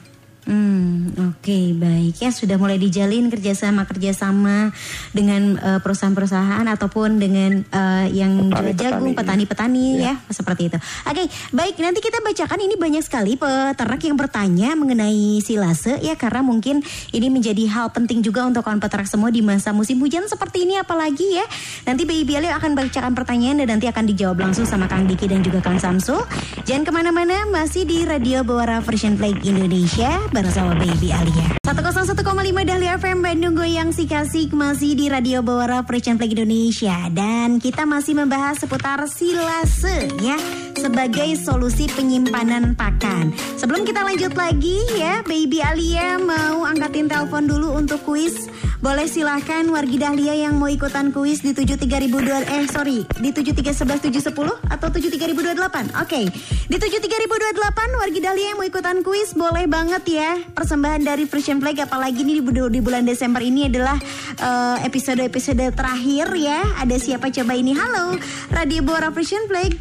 [0.49, 4.73] Hmm, oke baik ya sudah mulai dijalin kerjasama kerjasama
[5.13, 9.17] dengan eh, perusahaan-perusahaan ataupun dengan eh, yang jual jagung ya.
[9.21, 10.81] petani-petani ya seperti itu.
[11.05, 16.41] Oke baik nanti kita bacakan ini banyak sekali peternak yang bertanya mengenai silase ya karena
[16.41, 16.81] mungkin
[17.13, 20.81] ini menjadi hal penting juga untuk kawan peternak semua di masa musim hujan seperti ini
[20.81, 21.45] apalagi ya.
[21.85, 25.45] Nanti Baby Ali akan bacakan pertanyaan dan nanti akan dijawab langsung sama Kang Diki dan
[25.45, 26.25] juga Kang Samsul.
[26.65, 31.58] Jangan ke mana-mana masih di Radio Bawara Version Flag Indonesia bersama Baby Alia.
[31.69, 32.25] 101,5
[32.65, 37.85] Dahlia FM Bandung Goyang si kasih masih di Radio Bawara Frisian Flag Indonesia dan kita
[37.85, 40.33] masih membahas seputar silase ya
[40.73, 43.35] sebagai solusi penyimpanan pakan.
[43.59, 48.47] Sebelum kita lanjut lagi ya, Baby Alia mau angkatin telepon dulu untuk kuis.
[48.79, 54.31] Boleh silahkan wargi Dahlia yang mau ikutan kuis di 73002 eh sorry di 7311710
[54.71, 55.99] atau 73028.
[55.99, 56.31] Oke,
[56.71, 60.31] di 73028 wargi Dahlia yang mau ikutan kuis boleh banget ya.
[60.55, 61.27] Persembahan dari
[61.59, 63.99] Frisian Flag apalagi ini di, di bulan Desember ini adalah
[64.39, 66.63] eh, episode-episode terakhir ya.
[66.79, 67.75] Ada siapa coba ini?
[67.75, 68.15] Halo,
[68.47, 69.75] Radio Bora Frisian Flag.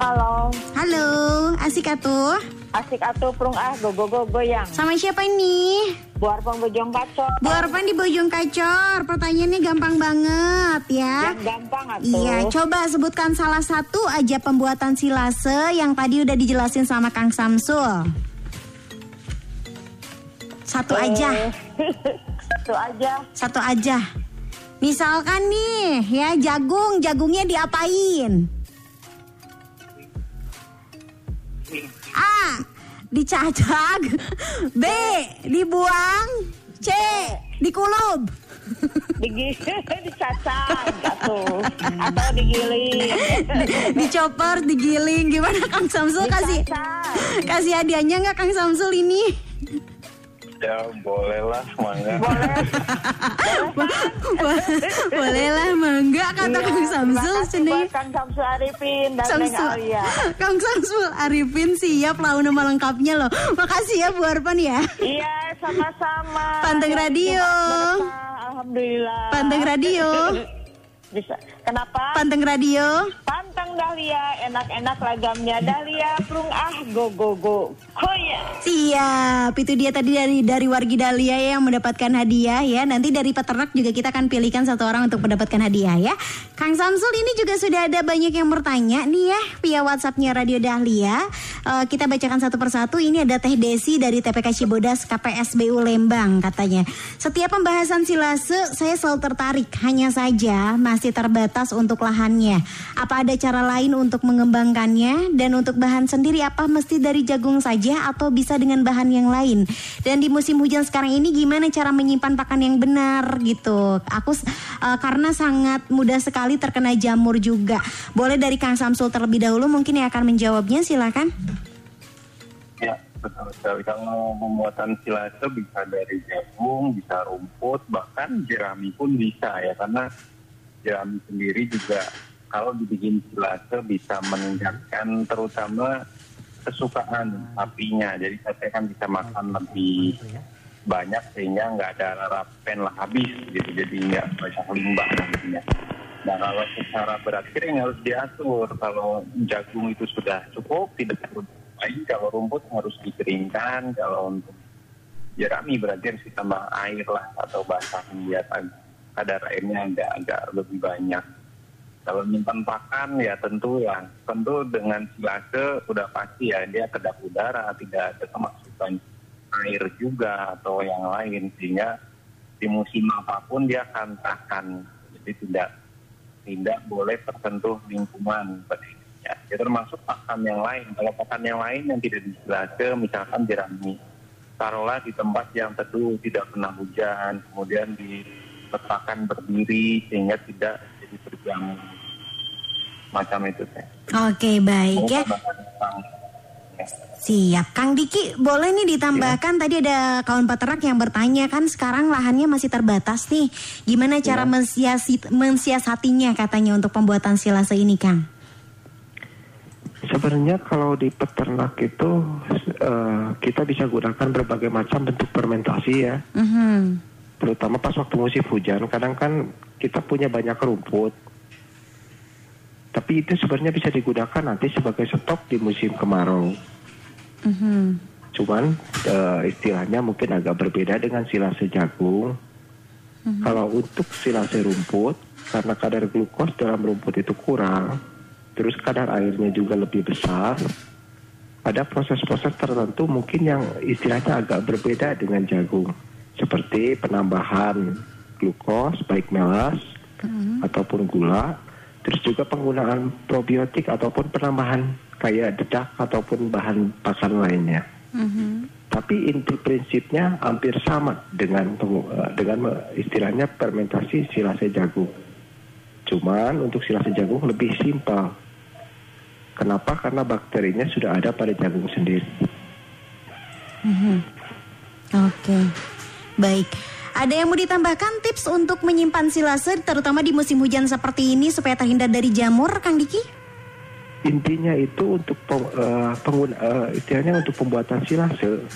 [0.00, 1.06] Halo, Halo,
[1.60, 2.40] asik atuh.
[2.74, 4.66] asik atuh prung ah go go go goyang.
[4.66, 5.92] Sama siapa ini?
[6.18, 7.28] Buar pembojong kacau.
[7.38, 9.04] Bu Arfan di Bojong Kacor.
[9.06, 11.30] Pertanyaannya gampang banget ya.
[11.30, 12.08] Yang gampang atuh.
[12.10, 18.08] Iya, coba sebutkan salah satu aja pembuatan silase yang tadi udah dijelasin sama Kang Samsul.
[20.74, 21.28] Satu aja,
[22.66, 23.12] Itu aja.
[23.30, 24.02] satu aja.
[24.82, 28.50] Misalkan nih, ya jagung, jagungnya diapain?
[32.10, 32.58] A.
[33.06, 34.02] Dicacak
[34.74, 34.84] B.
[35.46, 36.50] Dibuang
[36.82, 36.90] C.
[37.62, 38.26] Dikulub
[39.22, 39.54] Digi
[40.10, 41.62] dicacak atuh.
[42.02, 43.14] Atau digiling.
[43.94, 46.66] Dicoper, digiling Gimana Kang Samsul kasih.
[47.46, 49.53] Kasih hadiahnya nggak Kang Samsul ini?
[50.64, 52.14] Ya boleh lah semuanya.
[55.10, 57.82] Boleh lah mangga kata Iya, Kang Samsul cenah.
[57.90, 60.04] Kang Samsul Arifin dan Samsul Alia.
[60.36, 66.46] Kang Samsul Arifin siap lah nama lengkapnya loh Makasih ya Bu Arpan ya Iya, sama-sama.
[66.62, 67.44] Panteng Ya, radio.
[68.44, 69.24] Alhamdulillah.
[69.30, 70.06] Panteng radio
[71.10, 71.36] Bisa.
[71.64, 72.12] Kenapa?
[72.12, 77.58] Panteng radio Panteng Dahlia, enak-enak lagamnya Dahlia, prung ah go go go.
[77.96, 78.60] Koya.
[78.60, 82.84] Siap, itu dia tadi dari dari wargi Dahlia yang mendapatkan hadiah ya.
[82.84, 86.14] Nanti dari peternak juga kita akan pilihkan satu orang untuk mendapatkan hadiah ya.
[86.52, 91.24] Kang Samsul ini juga sudah ada banyak yang bertanya nih ya via WhatsAppnya Radio Dahlia.
[91.64, 93.00] Eh, kita bacakan satu persatu.
[93.00, 96.84] Ini ada Teh Desi dari TPK Cibodas KPSBU Lembang katanya.
[97.16, 99.68] Setiap pembahasan silase saya selalu tertarik.
[99.80, 102.58] Hanya saja masih terbatas untuk lahannya.
[102.98, 108.10] Apa ada cara lain untuk mengembangkannya dan untuk bahan sendiri apa mesti dari jagung saja
[108.10, 109.62] atau bisa dengan bahan yang lain?
[110.02, 114.02] Dan di musim hujan sekarang ini gimana cara menyimpan pakan yang benar gitu?
[114.02, 117.78] Aku eh, karena sangat mudah sekali terkena jamur juga.
[118.18, 121.30] Boleh dari Kang Samsul terlebih dahulu mungkin yang akan menjawabnya silakan.
[122.82, 122.98] Ya.
[123.64, 129.72] Kalau pembuatan silase bisa dari jagung, bisa rumput, bahkan jerami pun bisa ya.
[129.80, 130.12] Karena
[130.84, 132.04] jerami sendiri juga
[132.52, 136.06] kalau dibikin silase bisa meningkatkan terutama
[136.62, 138.14] kesukaan sapinya.
[138.14, 140.22] Jadi sapi kan bisa makan lebih
[140.84, 143.70] banyak sehingga nggak ada rapen lah habis gitu.
[143.74, 145.62] Jadi nggak banyak limbah nantinya.
[146.24, 148.68] Nah kalau secara berat kering harus diatur.
[148.78, 151.42] Kalau jagung itu sudah cukup, tidak perlu
[151.82, 152.00] lain.
[152.06, 153.98] Kalau rumput harus dikeringkan.
[153.98, 154.54] Kalau untuk
[155.34, 158.46] jerami berarti harus ditambah air lah atau basahan biar
[159.14, 161.24] kadar airnya agak agak lebih banyak.
[162.04, 167.72] Kalau nyimpan pakan ya tentu ya tentu dengan silase udah pasti ya dia kedap udara
[167.80, 169.00] tidak ada kemasukan
[169.64, 171.96] air juga atau yang lain sehingga
[172.60, 174.66] di musim apa pun dia akan tahan
[175.16, 175.68] jadi tidak
[176.44, 179.34] tidak boleh tersentuh lingkungan pada intinya.
[179.48, 180.84] Ya, termasuk pakan yang lain.
[180.92, 183.96] Kalau pakan yang lain yang tidak disilase, misalkan jerami,
[184.60, 187.96] taruhlah di tempat yang teduh, tidak kena hujan, kemudian
[188.74, 191.78] diletakkan berdiri sehingga tidak jadi berjamur.
[193.14, 193.86] Macam itu teh.
[194.10, 195.22] Oke baik ya.
[195.22, 196.90] Ya.
[197.24, 202.44] Siap, Kang Diki boleh nih ditambahkan tadi ada kawan peternak yang bertanya kan sekarang lahannya
[202.44, 203.48] masih terbatas nih,
[203.88, 208.28] gimana cara mensiasi- mensiasatinya katanya untuk pembuatan silase ini, Kang?
[210.04, 212.10] Sebenarnya kalau di peternak itu
[212.76, 217.13] eh, kita bisa gunakan berbagai macam bentuk fermentasi ya, Mhm.
[217.38, 218.86] Terutama pas waktu musim hujan.
[218.86, 221.12] Kadang kan kita punya banyak rumput,
[222.94, 226.54] tapi itu sebenarnya bisa digunakan nanti sebagai stok di musim kemarau.
[227.44, 227.98] Mhm.
[228.34, 228.74] Cuman
[229.06, 232.34] eh, istilahnya mungkin agak berbeda dengan silase jagung.
[233.24, 235.16] Kalau untuk silase rumput,
[235.48, 237.96] karena kadar glukos dalam rumput itu kurang,
[238.52, 240.60] terus kadar airnya juga lebih besar,
[241.64, 245.88] ada proses-proses tertentu mungkin yang istilahnya agak berbeda dengan jagung.
[246.34, 247.94] Seperti penambahan
[248.42, 249.78] glukos, baik melas
[250.64, 251.56] ataupun gula,
[252.00, 257.84] terus juga penggunaan probiotik ataupun penambahan kayak dedak ataupun bahan pakan lainnya.
[258.12, 258.68] Mhm.
[258.92, 265.10] Tapi inti prinsipnya hampir sama dengan eh, dengan istilahnya fermentasi silase jagung.
[266.06, 268.30] Cuman untuk silase jagung lebih simpel.
[269.54, 269.98] Kenapa?
[269.98, 272.26] Karena bakterinya sudah ada pada jagung sendiri.
[273.82, 274.16] Mhm.
[275.14, 275.58] Oke,
[276.38, 276.68] baik.
[277.14, 281.78] Ada yang mau ditambahkan tips untuk menyimpan silase terutama di musim hujan seperti ini supaya
[281.78, 283.22] terhindar dari jamur, Kang Diki?
[284.26, 288.66] Intinya itu untuk eh, pengguna eh, istilahnya untuk pembuatan silase.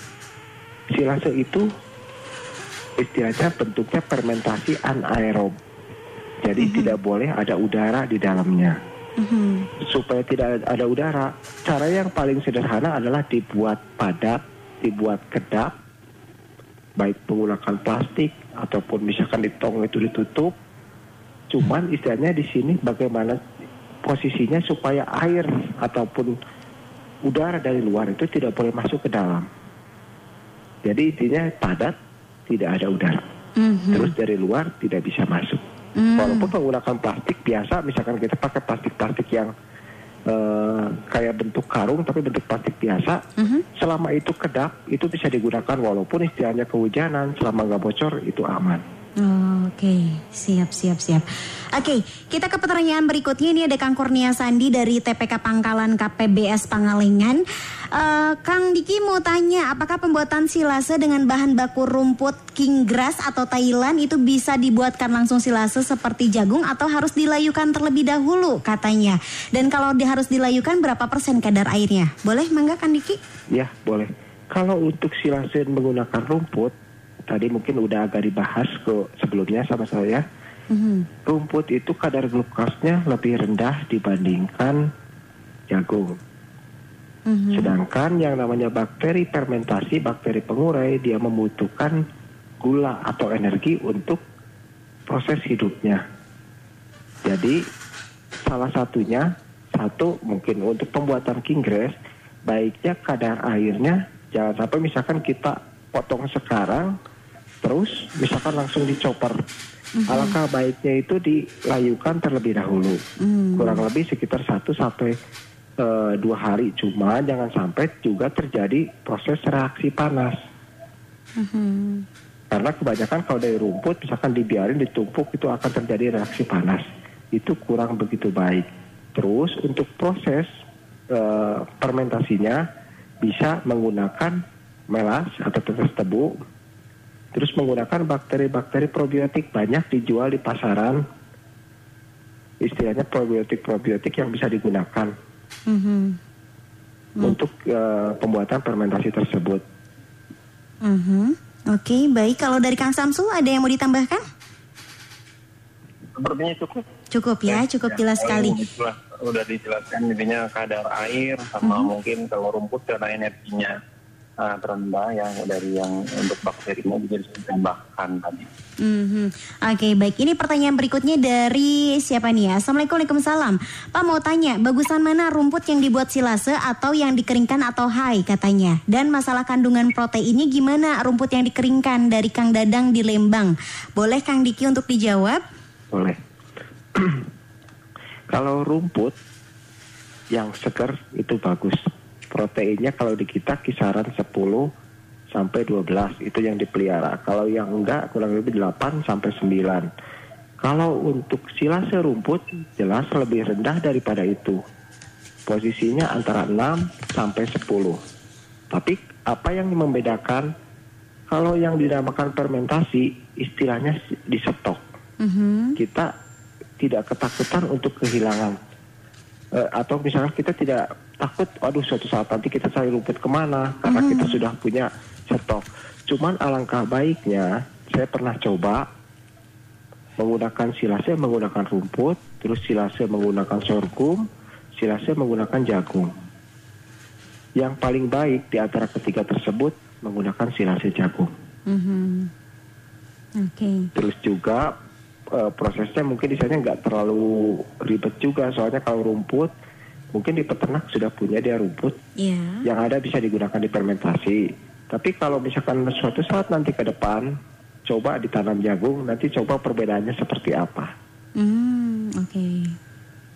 [0.94, 1.66] Silase itu
[2.94, 5.50] istilahnya bentuknya fermentasi anaerob.
[6.46, 8.78] Jadi tidak boleh ada udara di dalamnya.
[9.90, 11.34] Supaya tidak ada udara,
[11.66, 14.46] cara yang paling sederhana adalah dibuat padat,
[14.78, 15.87] dibuat kedap,
[16.98, 20.50] baik menggunakan plastik ataupun misalkan di tong itu ditutup.
[21.48, 23.38] Cuman istilahnya di sini bagaimana
[24.02, 25.46] posisinya supaya air
[25.78, 26.34] ataupun
[27.22, 29.46] udara dari luar itu tidak boleh masuk ke dalam.
[30.82, 31.94] Jadi intinya padat,
[32.50, 33.22] tidak ada udara.
[33.90, 35.58] Terus dari luar tidak bisa masuk.
[35.98, 39.50] Walaupun menggunakan plastik biasa, misalkan kita pakai plastik-plastik yang
[40.28, 43.24] eh, kayak bentuk karung tapi bentuk plastik biasa,
[43.80, 48.97] selama itu kedap itu bisa digunakan walaupun istilahnya kehujanan, selama nggak bocor itu aman.
[49.18, 51.26] Oke, siap, siap, siap.
[51.74, 53.50] Oke, kita ke pertanyaan berikutnya.
[53.50, 57.42] Ini ada Kang Kurnia Sandi dari TPK Pangkalan KPBS Pangalengan.
[57.88, 63.42] Eh, Kang Diki mau tanya, apakah pembuatan silase dengan bahan baku rumput king grass atau
[63.42, 69.18] Thailand itu bisa dibuatkan langsung silase seperti jagung atau harus dilayukan terlebih dahulu katanya?
[69.50, 72.14] Dan kalau harus dilayukan berapa persen kadar airnya?
[72.22, 73.18] Boleh mangga Kang Diki?
[73.50, 74.06] Ya, boleh.
[74.46, 76.87] Kalau untuk silase menggunakan rumput,
[77.28, 80.24] tadi mungkin udah agak dibahas ke sebelumnya sama saya.
[81.24, 84.88] Rumput itu kadar glukosnya lebih rendah dibandingkan
[85.68, 86.16] jagung.
[87.28, 92.08] Sedangkan yang namanya bakteri fermentasi, bakteri pengurai, dia membutuhkan
[92.56, 94.16] gula atau energi untuk
[95.04, 96.08] proses hidupnya.
[97.24, 97.64] Jadi
[98.48, 99.36] salah satunya
[99.76, 101.92] satu mungkin untuk pembuatan king grass
[102.42, 105.60] baiknya kadar airnya jangan sampai misalkan kita
[105.92, 106.96] potong sekarang
[107.60, 109.34] terus misalkan langsung dicoper.
[110.04, 112.92] Alangkah baiknya itu dilayukan terlebih dahulu.
[113.56, 115.16] Kurang lebih sekitar 1 sampai
[115.80, 116.76] eh, dua hari.
[116.76, 120.36] Cuma jangan sampai juga terjadi proses reaksi panas.
[122.48, 126.84] Karena kebanyakan kalau dari rumput misalkan dibiarin ditumpuk itu akan terjadi reaksi panas.
[127.32, 128.64] Itu kurang begitu baik.
[129.16, 130.44] Terus untuk proses
[131.08, 132.68] eh, fermentasinya
[133.24, 134.44] bisa menggunakan
[134.88, 136.36] melas atau tetes tebu.
[137.28, 141.04] Terus menggunakan bakteri-bakteri probiotik banyak dijual di pasaran.
[142.58, 145.14] Istilahnya probiotik-probiotik yang bisa digunakan
[147.14, 149.62] untuk eh, pembuatan fermentasi tersebut.
[150.82, 151.38] Mhm.
[151.68, 152.40] Oke, baik.
[152.40, 154.22] Kalau dari Kang Samsul ada yang mau ditambahkan?
[156.16, 156.84] Sepertinya cukup.
[157.08, 158.50] Cukup ya, cukup jelas sekali.
[158.56, 163.82] Itulah, udah dijelaskan intinya kadar air sama mungkin kalau rumput karena energinya
[164.38, 168.44] uh, terendah yang dari yang untuk bakterinya juga bisa ditambahkan tadi.
[168.78, 169.26] Mhm.
[169.74, 170.14] Oke, baik.
[170.22, 172.62] Ini pertanyaan berikutnya dari siapa nih ya?
[172.62, 173.54] Assalamualaikum Waalaikumsalam.
[173.90, 178.78] Pak mau tanya, bagusan mana rumput yang dibuat silase atau yang dikeringkan atau hai katanya?
[178.86, 183.58] Dan masalah kandungan proteinnya gimana rumput yang dikeringkan dari Kang Dadang di Lembang?
[183.92, 185.42] Boleh Kang Diki untuk dijawab?
[185.90, 186.14] Boleh.
[188.32, 189.16] kalau rumput
[190.28, 191.74] yang segar itu bagus.
[192.28, 194.20] Proteinnya kalau di kita kisaran 10
[195.32, 197.20] sampai 12 itu yang dipelihara.
[197.24, 200.60] Kalau yang enggak kurang lebih 8 sampai 9.
[200.60, 202.44] Kalau untuk silase rumput
[202.76, 204.60] jelas lebih rendah daripada itu.
[205.48, 207.96] Posisinya antara 6 sampai 10.
[208.68, 210.52] Tapi apa yang membedakan
[211.28, 214.88] kalau yang dinamakan fermentasi istilahnya disetok
[215.74, 216.14] kita
[216.78, 218.54] tidak ketakutan untuk kehilangan
[219.48, 223.72] Eh, atau misalkan kita tidak takut waduh suatu saat nanti kita cari rumput ke mana
[223.80, 224.92] karena kita sudah punya
[225.24, 225.64] stok
[226.04, 228.92] cuman alangkah baiknya saya pernah coba
[230.20, 234.28] menggunakan silase menggunakan rumput terus silase menggunakan sorghum
[234.76, 236.12] silase menggunakan jagung
[237.56, 239.72] yang paling baik di antara ketiga tersebut
[240.04, 241.32] menggunakan silase jagung
[241.64, 242.28] Mhm.
[243.36, 243.72] Oke.
[243.92, 244.87] Terus juga
[245.30, 249.50] eh, prosesnya mungkin di sana nggak terlalu ribet juga soalnya kalau rumput
[250.08, 252.40] mungkin di peternak sudah punya dia rumput Ya.
[252.64, 254.38] yang ada bisa digunakan di fermentasi.
[254.88, 257.36] Tapi kalau misalkan suatu saat nanti ke depan
[257.84, 260.96] coba ditanam jagung nanti coba perbedaannya seperti apa.
[261.36, 262.46] Hmm, oke.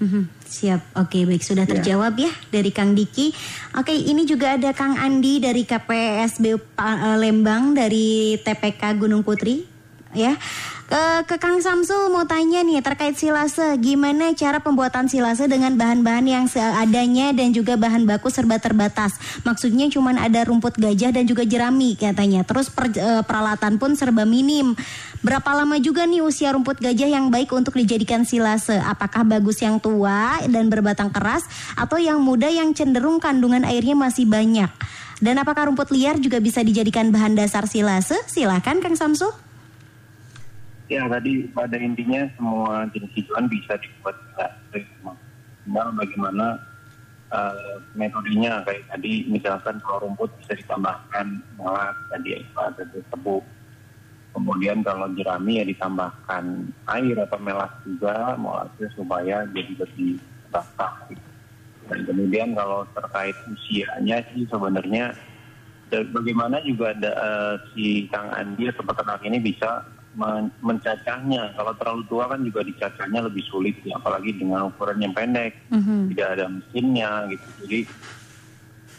[0.03, 3.30] Mhm, Siap, oke baik sudah terjawab ya dari Kang Diki.
[3.78, 9.62] Oke ini juga ada Kang Andi dari KPSB eh, Lembang dari TPK Gunung Putri
[10.11, 10.34] ya.
[10.83, 16.26] Ke, ke Kang Samsul mau tanya nih terkait silase, gimana cara pembuatan silase dengan bahan-bahan
[16.26, 19.16] yang seadanya dan juga bahan baku serba terbatas.
[19.47, 22.45] Maksudnya cuman ada rumput gajah dan juga jerami katanya.
[22.45, 24.76] Terus per- eh, peralatan pun serba minim.
[25.22, 28.74] Berapa lama juga nih usia rumput gajah yang baik untuk dijadikan silase?
[28.74, 31.47] Apakah bagus yang tua dan berbatang keras
[31.78, 34.68] atau yang muda yang cenderung kandungan airnya masih banyak?
[35.22, 38.18] Dan apakah rumput liar juga bisa dijadikan bahan dasar silase?
[38.26, 39.30] Silahkan Kang Samsul.
[40.93, 44.12] Ya tadi pada intinya semua jenis hijauan bisa dibuat.
[45.64, 46.61] Tinggal bagaimana
[47.32, 53.40] eh, metodenya kayak tadi misalkan kalau rumput bisa ditambahkan melas tadi ada tebu.
[54.36, 56.45] Kemudian kalau jerami ya ditambahkan
[56.93, 60.20] air atau melas juga molasnya supaya jadi lebih
[60.53, 60.93] basah.
[61.09, 61.28] gitu.
[61.88, 65.16] Dan kemudian kalau terkait usianya sih sebenarnya
[65.88, 71.56] bagaimana juga ada eh, si Kang Andi atau peternak ini bisa men- mencacahnya.
[71.56, 75.56] Kalau terlalu tua kan juga dicacahnya lebih sulit ya, apalagi dengan ukuran yang pendek,
[76.12, 77.48] tidak ada mesinnya gitu.
[77.64, 77.80] Jadi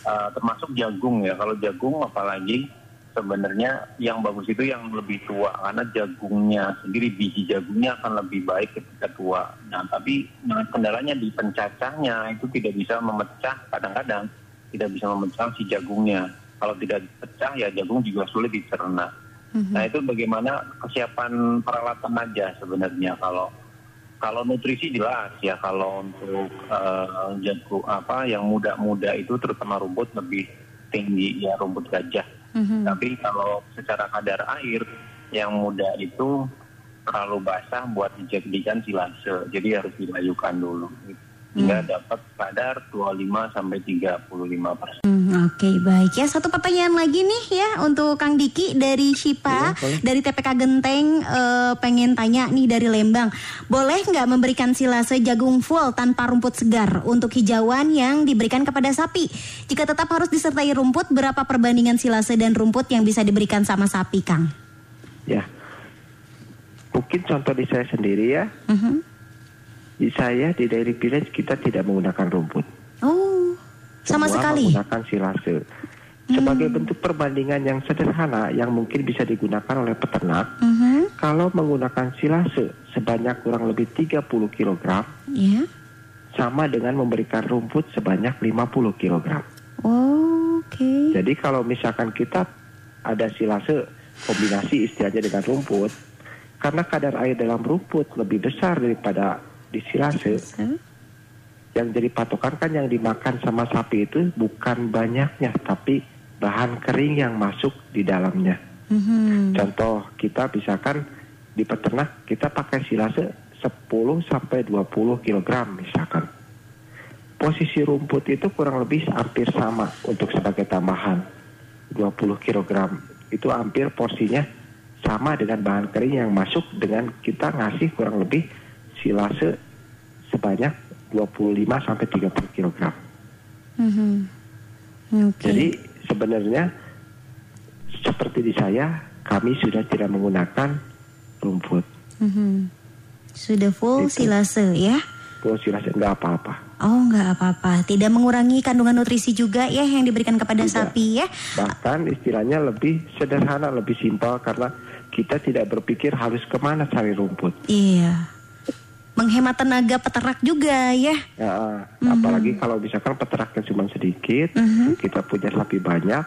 [0.06, 1.34] eh, termasuk jagung ya.
[1.38, 2.70] Kalau jagung apalagi
[3.14, 8.74] sebenarnya yang bagus itu yang lebih tua karena jagungnya sendiri biji jagungnya akan lebih baik
[8.74, 9.54] ketika tua.
[9.70, 14.26] Nah tapi nah, kendalanya di pencacahnya itu tidak bisa memecah kadang-kadang
[14.74, 16.34] tidak bisa memecah si jagungnya.
[16.58, 19.23] Kalau tidak pecah ya jagung juga sulit dicerna.
[19.54, 23.54] Nah itu bagaimana kesiapan peralatan aja sebenarnya kalau
[24.18, 30.50] kalau nutrisi jelas ya kalau untuk eh, jagung apa yang muda-muda itu terutama rumput lebih
[30.90, 32.26] tinggi ya rumput gajah.
[32.86, 34.82] Tapi kalau secara kadar air
[35.34, 36.46] yang muda itu
[37.04, 39.50] terlalu basah buat dijadikan silase.
[39.52, 40.88] Jadi harus dilayukan dulu.
[41.54, 45.02] Hingga dapat kadar 25 sampai 35 persen.
[45.06, 50.22] Hmm, Oke baik ya satu pertanyaan lagi nih ya untuk Kang Diki dari Shipa dari
[50.26, 53.30] TPK Genteng eh, pengen tanya nih dari Lembang
[53.70, 59.30] boleh nggak memberikan silase jagung full tanpa rumput segar untuk hijauan yang diberikan kepada sapi
[59.70, 64.26] jika tetap harus disertai rumput berapa perbandingan silase dan rumput yang bisa diberikan sama sapi
[64.26, 64.50] Kang?
[65.30, 65.46] Ya.
[66.94, 68.46] Mungkin contoh di saya sendiri ya.
[68.70, 69.13] Mhm.
[70.04, 72.68] Di saya di Dairy Village kita tidak menggunakan rumput.
[73.08, 73.56] Oh
[74.04, 74.64] sama Semua sekali.
[74.68, 75.56] menggunakan silase.
[76.28, 81.16] Sebagai bentuk perbandingan yang sederhana yang mungkin bisa digunakan oleh peternak, Mhm.
[81.16, 85.64] kalau menggunakan silase sebanyak kurang lebih 30 kg Ya.
[86.36, 89.40] sama dengan memberikan rumput sebanyak 50 kg.
[89.88, 91.16] Oh, Oke.
[91.16, 92.44] Jadi kalau misalkan kita
[93.08, 93.88] ada silase
[94.28, 95.92] kombinasi istilahnya dengan rumput,
[96.60, 100.38] karena kadar air dalam rumput lebih besar daripada di silase,
[101.74, 106.06] yang jadi patokan kan yang dimakan sama sapi itu bukan banyaknya, tapi
[106.38, 108.62] bahan kering yang masuk di dalamnya.
[108.94, 109.58] Mhm.
[109.58, 111.02] Contoh kita misalkan
[111.58, 116.30] di peternak kita pakai silase 10 sampai 20 kg misalkan.
[117.40, 121.26] Posisi rumput itu kurang lebih hampir sama untuk sebagai tambahan
[121.92, 122.94] 20 kg.
[123.34, 124.46] Itu hampir porsinya
[125.04, 128.48] sama dengan bahan kering yang masuk dengan kita ngasih kurang lebih
[129.04, 129.60] silase
[130.32, 130.72] sebanyak
[131.12, 132.80] 25 sampai 30 kg.
[133.78, 134.12] Mhm.
[135.30, 135.46] Oke.
[135.46, 135.68] Jadi
[136.10, 136.74] sebenarnya
[138.02, 140.80] seperti di saya, kami sudah tidak menggunakan
[141.38, 141.86] rumput.
[142.18, 142.72] Mhm.
[143.34, 144.26] Sudah full Gitu.
[144.26, 144.98] silase ya?
[145.44, 146.54] Kalau silase nggak apa-apa.
[146.84, 150.72] Oh nggak apa-apa, tidak mengurangi kandungan nutrisi juga ya yang diberikan kepada Tidak.
[150.74, 151.28] sapi ya?
[151.56, 154.72] Bahkan istilahnya lebih sederhana, lebih simpel karena
[155.12, 157.54] kita tidak berpikir harus ke mana cari rumput.
[157.68, 158.33] Iya.
[159.14, 161.14] Menghemat tenaga peternak juga ya.
[161.38, 164.98] Ya, Apalagi kalau misalkan peternaknya cuma sedikit, Mhm.
[164.98, 166.26] kita punya sapi banyak,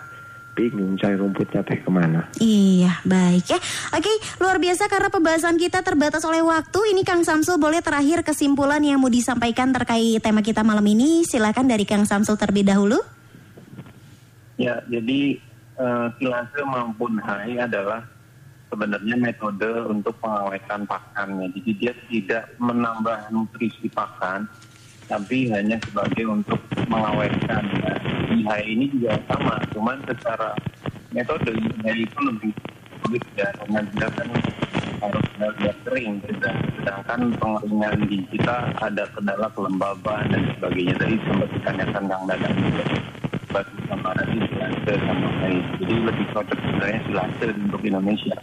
[0.55, 2.31] bingung cari rumputnya teh ke mana.
[2.39, 3.59] Iya, baik ya.
[3.91, 4.09] Oke,
[4.39, 6.95] luar biasa karena pembahasan kita terbatas oleh waktu.
[6.95, 11.27] Ini Kang Samsul boleh terakhir kesimpulan yang mau disampaikan terkait tema kita malam ini.
[11.27, 13.03] Silakan dari Kang Samsul terlebih dahulu.
[14.57, 15.37] Ya, jadi
[15.77, 18.01] eh, silase maupun hai adalah
[18.71, 21.51] sebenarnya metode untuk pengawetan pakannya.
[21.55, 24.47] Jadi dia tidak menambah nutrisi pakan,
[25.07, 26.61] tapi hanya sebagai untuk
[26.91, 27.63] mengawetkan.
[28.47, 30.55] Nah, ini juga sama, cuman secara
[31.15, 31.51] metode
[31.87, 32.53] hai itu lebih
[33.03, 34.29] sulit ya, karena dia kan
[35.03, 36.15] harus benar-benar kering.
[36.27, 40.95] Sedang- Sedangkan pengeringan di kita ada kendala kelembaban dan sebagainya.
[41.03, 42.85] Tadi sempat ditanyakan Kang Dadang juga
[43.57, 45.65] batu sama nasi silase sama air.
[45.81, 48.37] Jadi lebih cocok sebenarnya silase untuk Indonesia.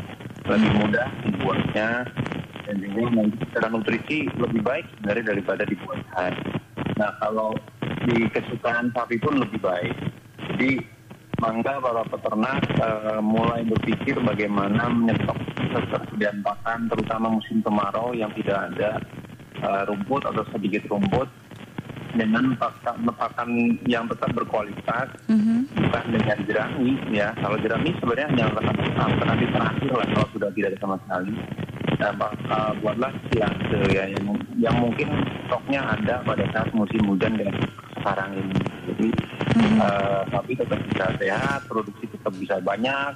[0.50, 1.90] Lebih mudah dibuatnya,
[2.66, 6.32] dan juga nanti secara nutrisi lebih baik sebenarnya daripada di buatan.
[6.98, 7.54] Nah kalau
[8.10, 9.94] di kesukaan sapi pun lebih baik.
[10.50, 10.82] Jadi
[11.38, 15.38] mangga para peternak eh, mulai berpikir bagaimana menyetok
[15.70, 18.90] ketersediaan pakan terutama musim kemarau yang tidak ada
[19.62, 21.30] eh, rumput atau sedikit rumput
[22.14, 25.66] dengan pakan, yang tetap berkualitas Mhm.
[25.74, 27.34] bukan dengan jerami ya.
[27.42, 28.46] Kalau jerami sebenarnya hanya
[29.02, 31.34] alternatif terakhir lah kalau sudah tidak ada sama sekali.
[31.94, 32.12] Nah,
[32.50, 34.26] uh, buatlah silase ya yang,
[34.58, 35.08] yang mungkin
[35.48, 37.56] stoknya ada pada saat musim hujan kayak
[38.02, 38.58] sekarang ini.
[38.92, 39.08] Jadi
[39.80, 43.14] uh, tapi tetap bisa sehat produksi tetap bisa banyak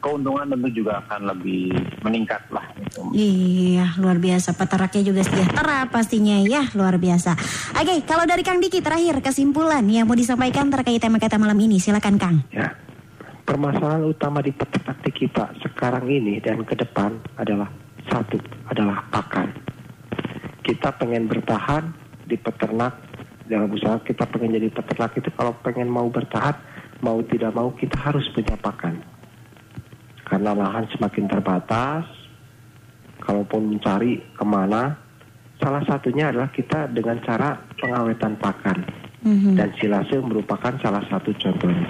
[0.00, 3.12] keuntungan tentu juga akan lebih meningkat lah gitu.
[3.12, 4.56] Iya, luar biasa.
[4.56, 7.36] Peternaknya juga sejahtera pastinya ya, luar biasa.
[7.76, 11.76] Oke, kalau dari Kang Diki terakhir kesimpulan yang mau disampaikan terkait tema kita malam ini,
[11.76, 12.36] silakan Kang.
[12.50, 12.72] Ya,
[13.44, 17.68] permasalahan utama di peternak di kita sekarang ini dan ke depan adalah
[18.08, 18.40] satu,
[18.72, 19.52] adalah pakan.
[20.64, 21.92] Kita pengen bertahan
[22.24, 22.96] di peternak
[23.50, 26.54] dalam usaha kita pengen jadi peternak itu kalau pengen mau bertahan
[27.02, 29.19] mau tidak mau kita harus punya pakan.
[30.30, 32.06] Karena lahan semakin terbatas,
[33.18, 34.94] kalaupun mencari ke mana,
[35.58, 38.78] salah satunya adalah kita dengan cara pengawetan pakan.
[39.26, 39.58] Mhm.
[39.58, 41.86] Dan silase merupakan salah satu contohnya.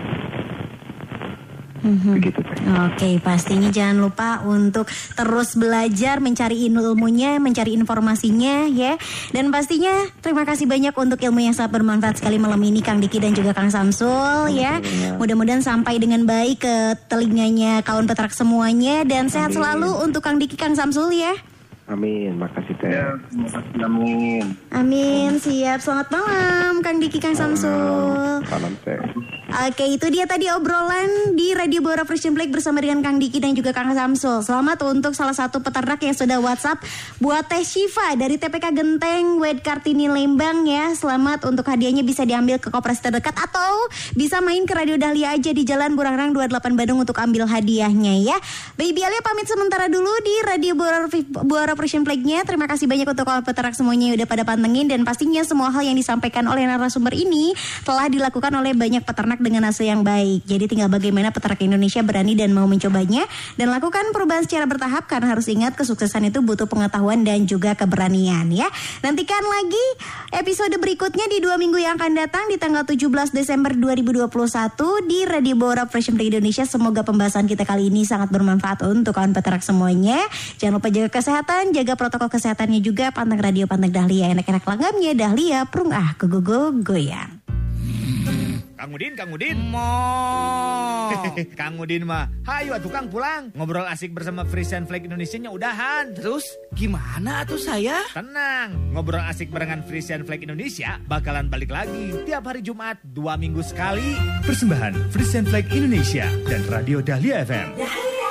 [1.80, 2.12] Mhm.
[2.20, 2.56] Begitu, Teh.
[2.90, 9.00] Oke, pastinya jangan lupa untuk terus belajar, mencari ilmunya, mencari informasinya ya.
[9.32, 13.18] Dan pastinya terima kasih banyak untuk ilmu yang sangat bermanfaat sekali malam ini Kang Diki
[13.18, 14.78] dan juga Kang Samsul ya.
[15.16, 16.76] Mudah-mudahan sampai dengan baik ke
[17.08, 21.32] telinganya kawan peternak semuanya dan sehat selalu untuk Kang Diki Kang Samsul ya.
[21.90, 22.86] Amin, makasih Teh.
[22.86, 23.18] Ya,
[23.82, 24.54] amin.
[24.70, 25.82] Amin, siap.
[25.82, 28.46] Selamat malam Kang Diki Kang Samsul.
[28.46, 28.94] Salam Teh.
[29.50, 33.58] Oke, itu dia tadi obrolan di Radio Bora Fresh Black bersama dengan Kang Diki dan
[33.58, 34.46] juga Kang Samsul.
[34.46, 36.78] Selamat untuk salah satu peternak yang sudah WhatsApp
[37.18, 40.94] buat Teh Shiva dari TPK Genteng, Wed Kartini Lembang ya.
[40.94, 45.50] Selamat untuk hadiahnya bisa diambil ke koperasi terdekat atau bisa main ke Radio Dahlia aja
[45.50, 48.38] di Jalan Burangrang 28 Bandung untuk ambil hadiahnya ya.
[48.78, 51.10] Baby Alia pamit sementara dulu di Radio Bora,
[51.42, 52.44] Bora Fresh Black-nya.
[52.44, 55.80] Terima kasih banyak untuk kawan peternak semuanya yang udah pada pantengin dan pastinya semua hal
[55.80, 57.56] yang disampaikan oleh narasumber ini
[57.88, 60.44] telah dilakukan oleh banyak peternak dengan hasil yang baik.
[60.44, 63.24] Jadi tinggal bagaimana peternak Indonesia berani dan mau mencobanya
[63.56, 68.52] dan lakukan perubahan secara bertahap karena harus ingat kesuksesan itu butuh pengetahuan dan juga keberanian
[68.52, 68.68] ya.
[69.00, 69.86] Nantikan lagi
[70.36, 74.28] episode berikutnya di dua minggu yang akan datang di tanggal 17 Desember 2021
[75.08, 76.68] di Radio Bora Fresh Black Indonesia.
[76.68, 80.20] Semoga pembahasan kita kali ini sangat bermanfaat untuk kawan peternak semuanya.
[80.60, 83.10] Jangan lupa jaga kesehatan, jaga protokol kesehatannya juga.
[83.14, 87.40] Pantang radio, pantang Dahlia, enak-enak langgamnya Dahlia, prung ah, go-go-go, goyang.
[88.80, 89.58] Kang Udin, Kang Udin.
[89.68, 89.92] Mo.
[91.60, 93.52] Kang Udin mah, hayu atuh Kang pulang.
[93.52, 96.16] Ngobrol asik bersama Frisian Flag Indonesia-nya udahan.
[96.16, 98.00] Terus gimana tuh saya?
[98.16, 103.60] Tenang, ngobrol asik barengan Frisian Flag Indonesia bakalan balik lagi tiap hari Jumat dua minggu
[103.60, 104.16] sekali.
[104.48, 107.76] Persembahan Frisian Flag Indonesia dan Radio Dahlia FM.
[107.76, 108.29] Dahlia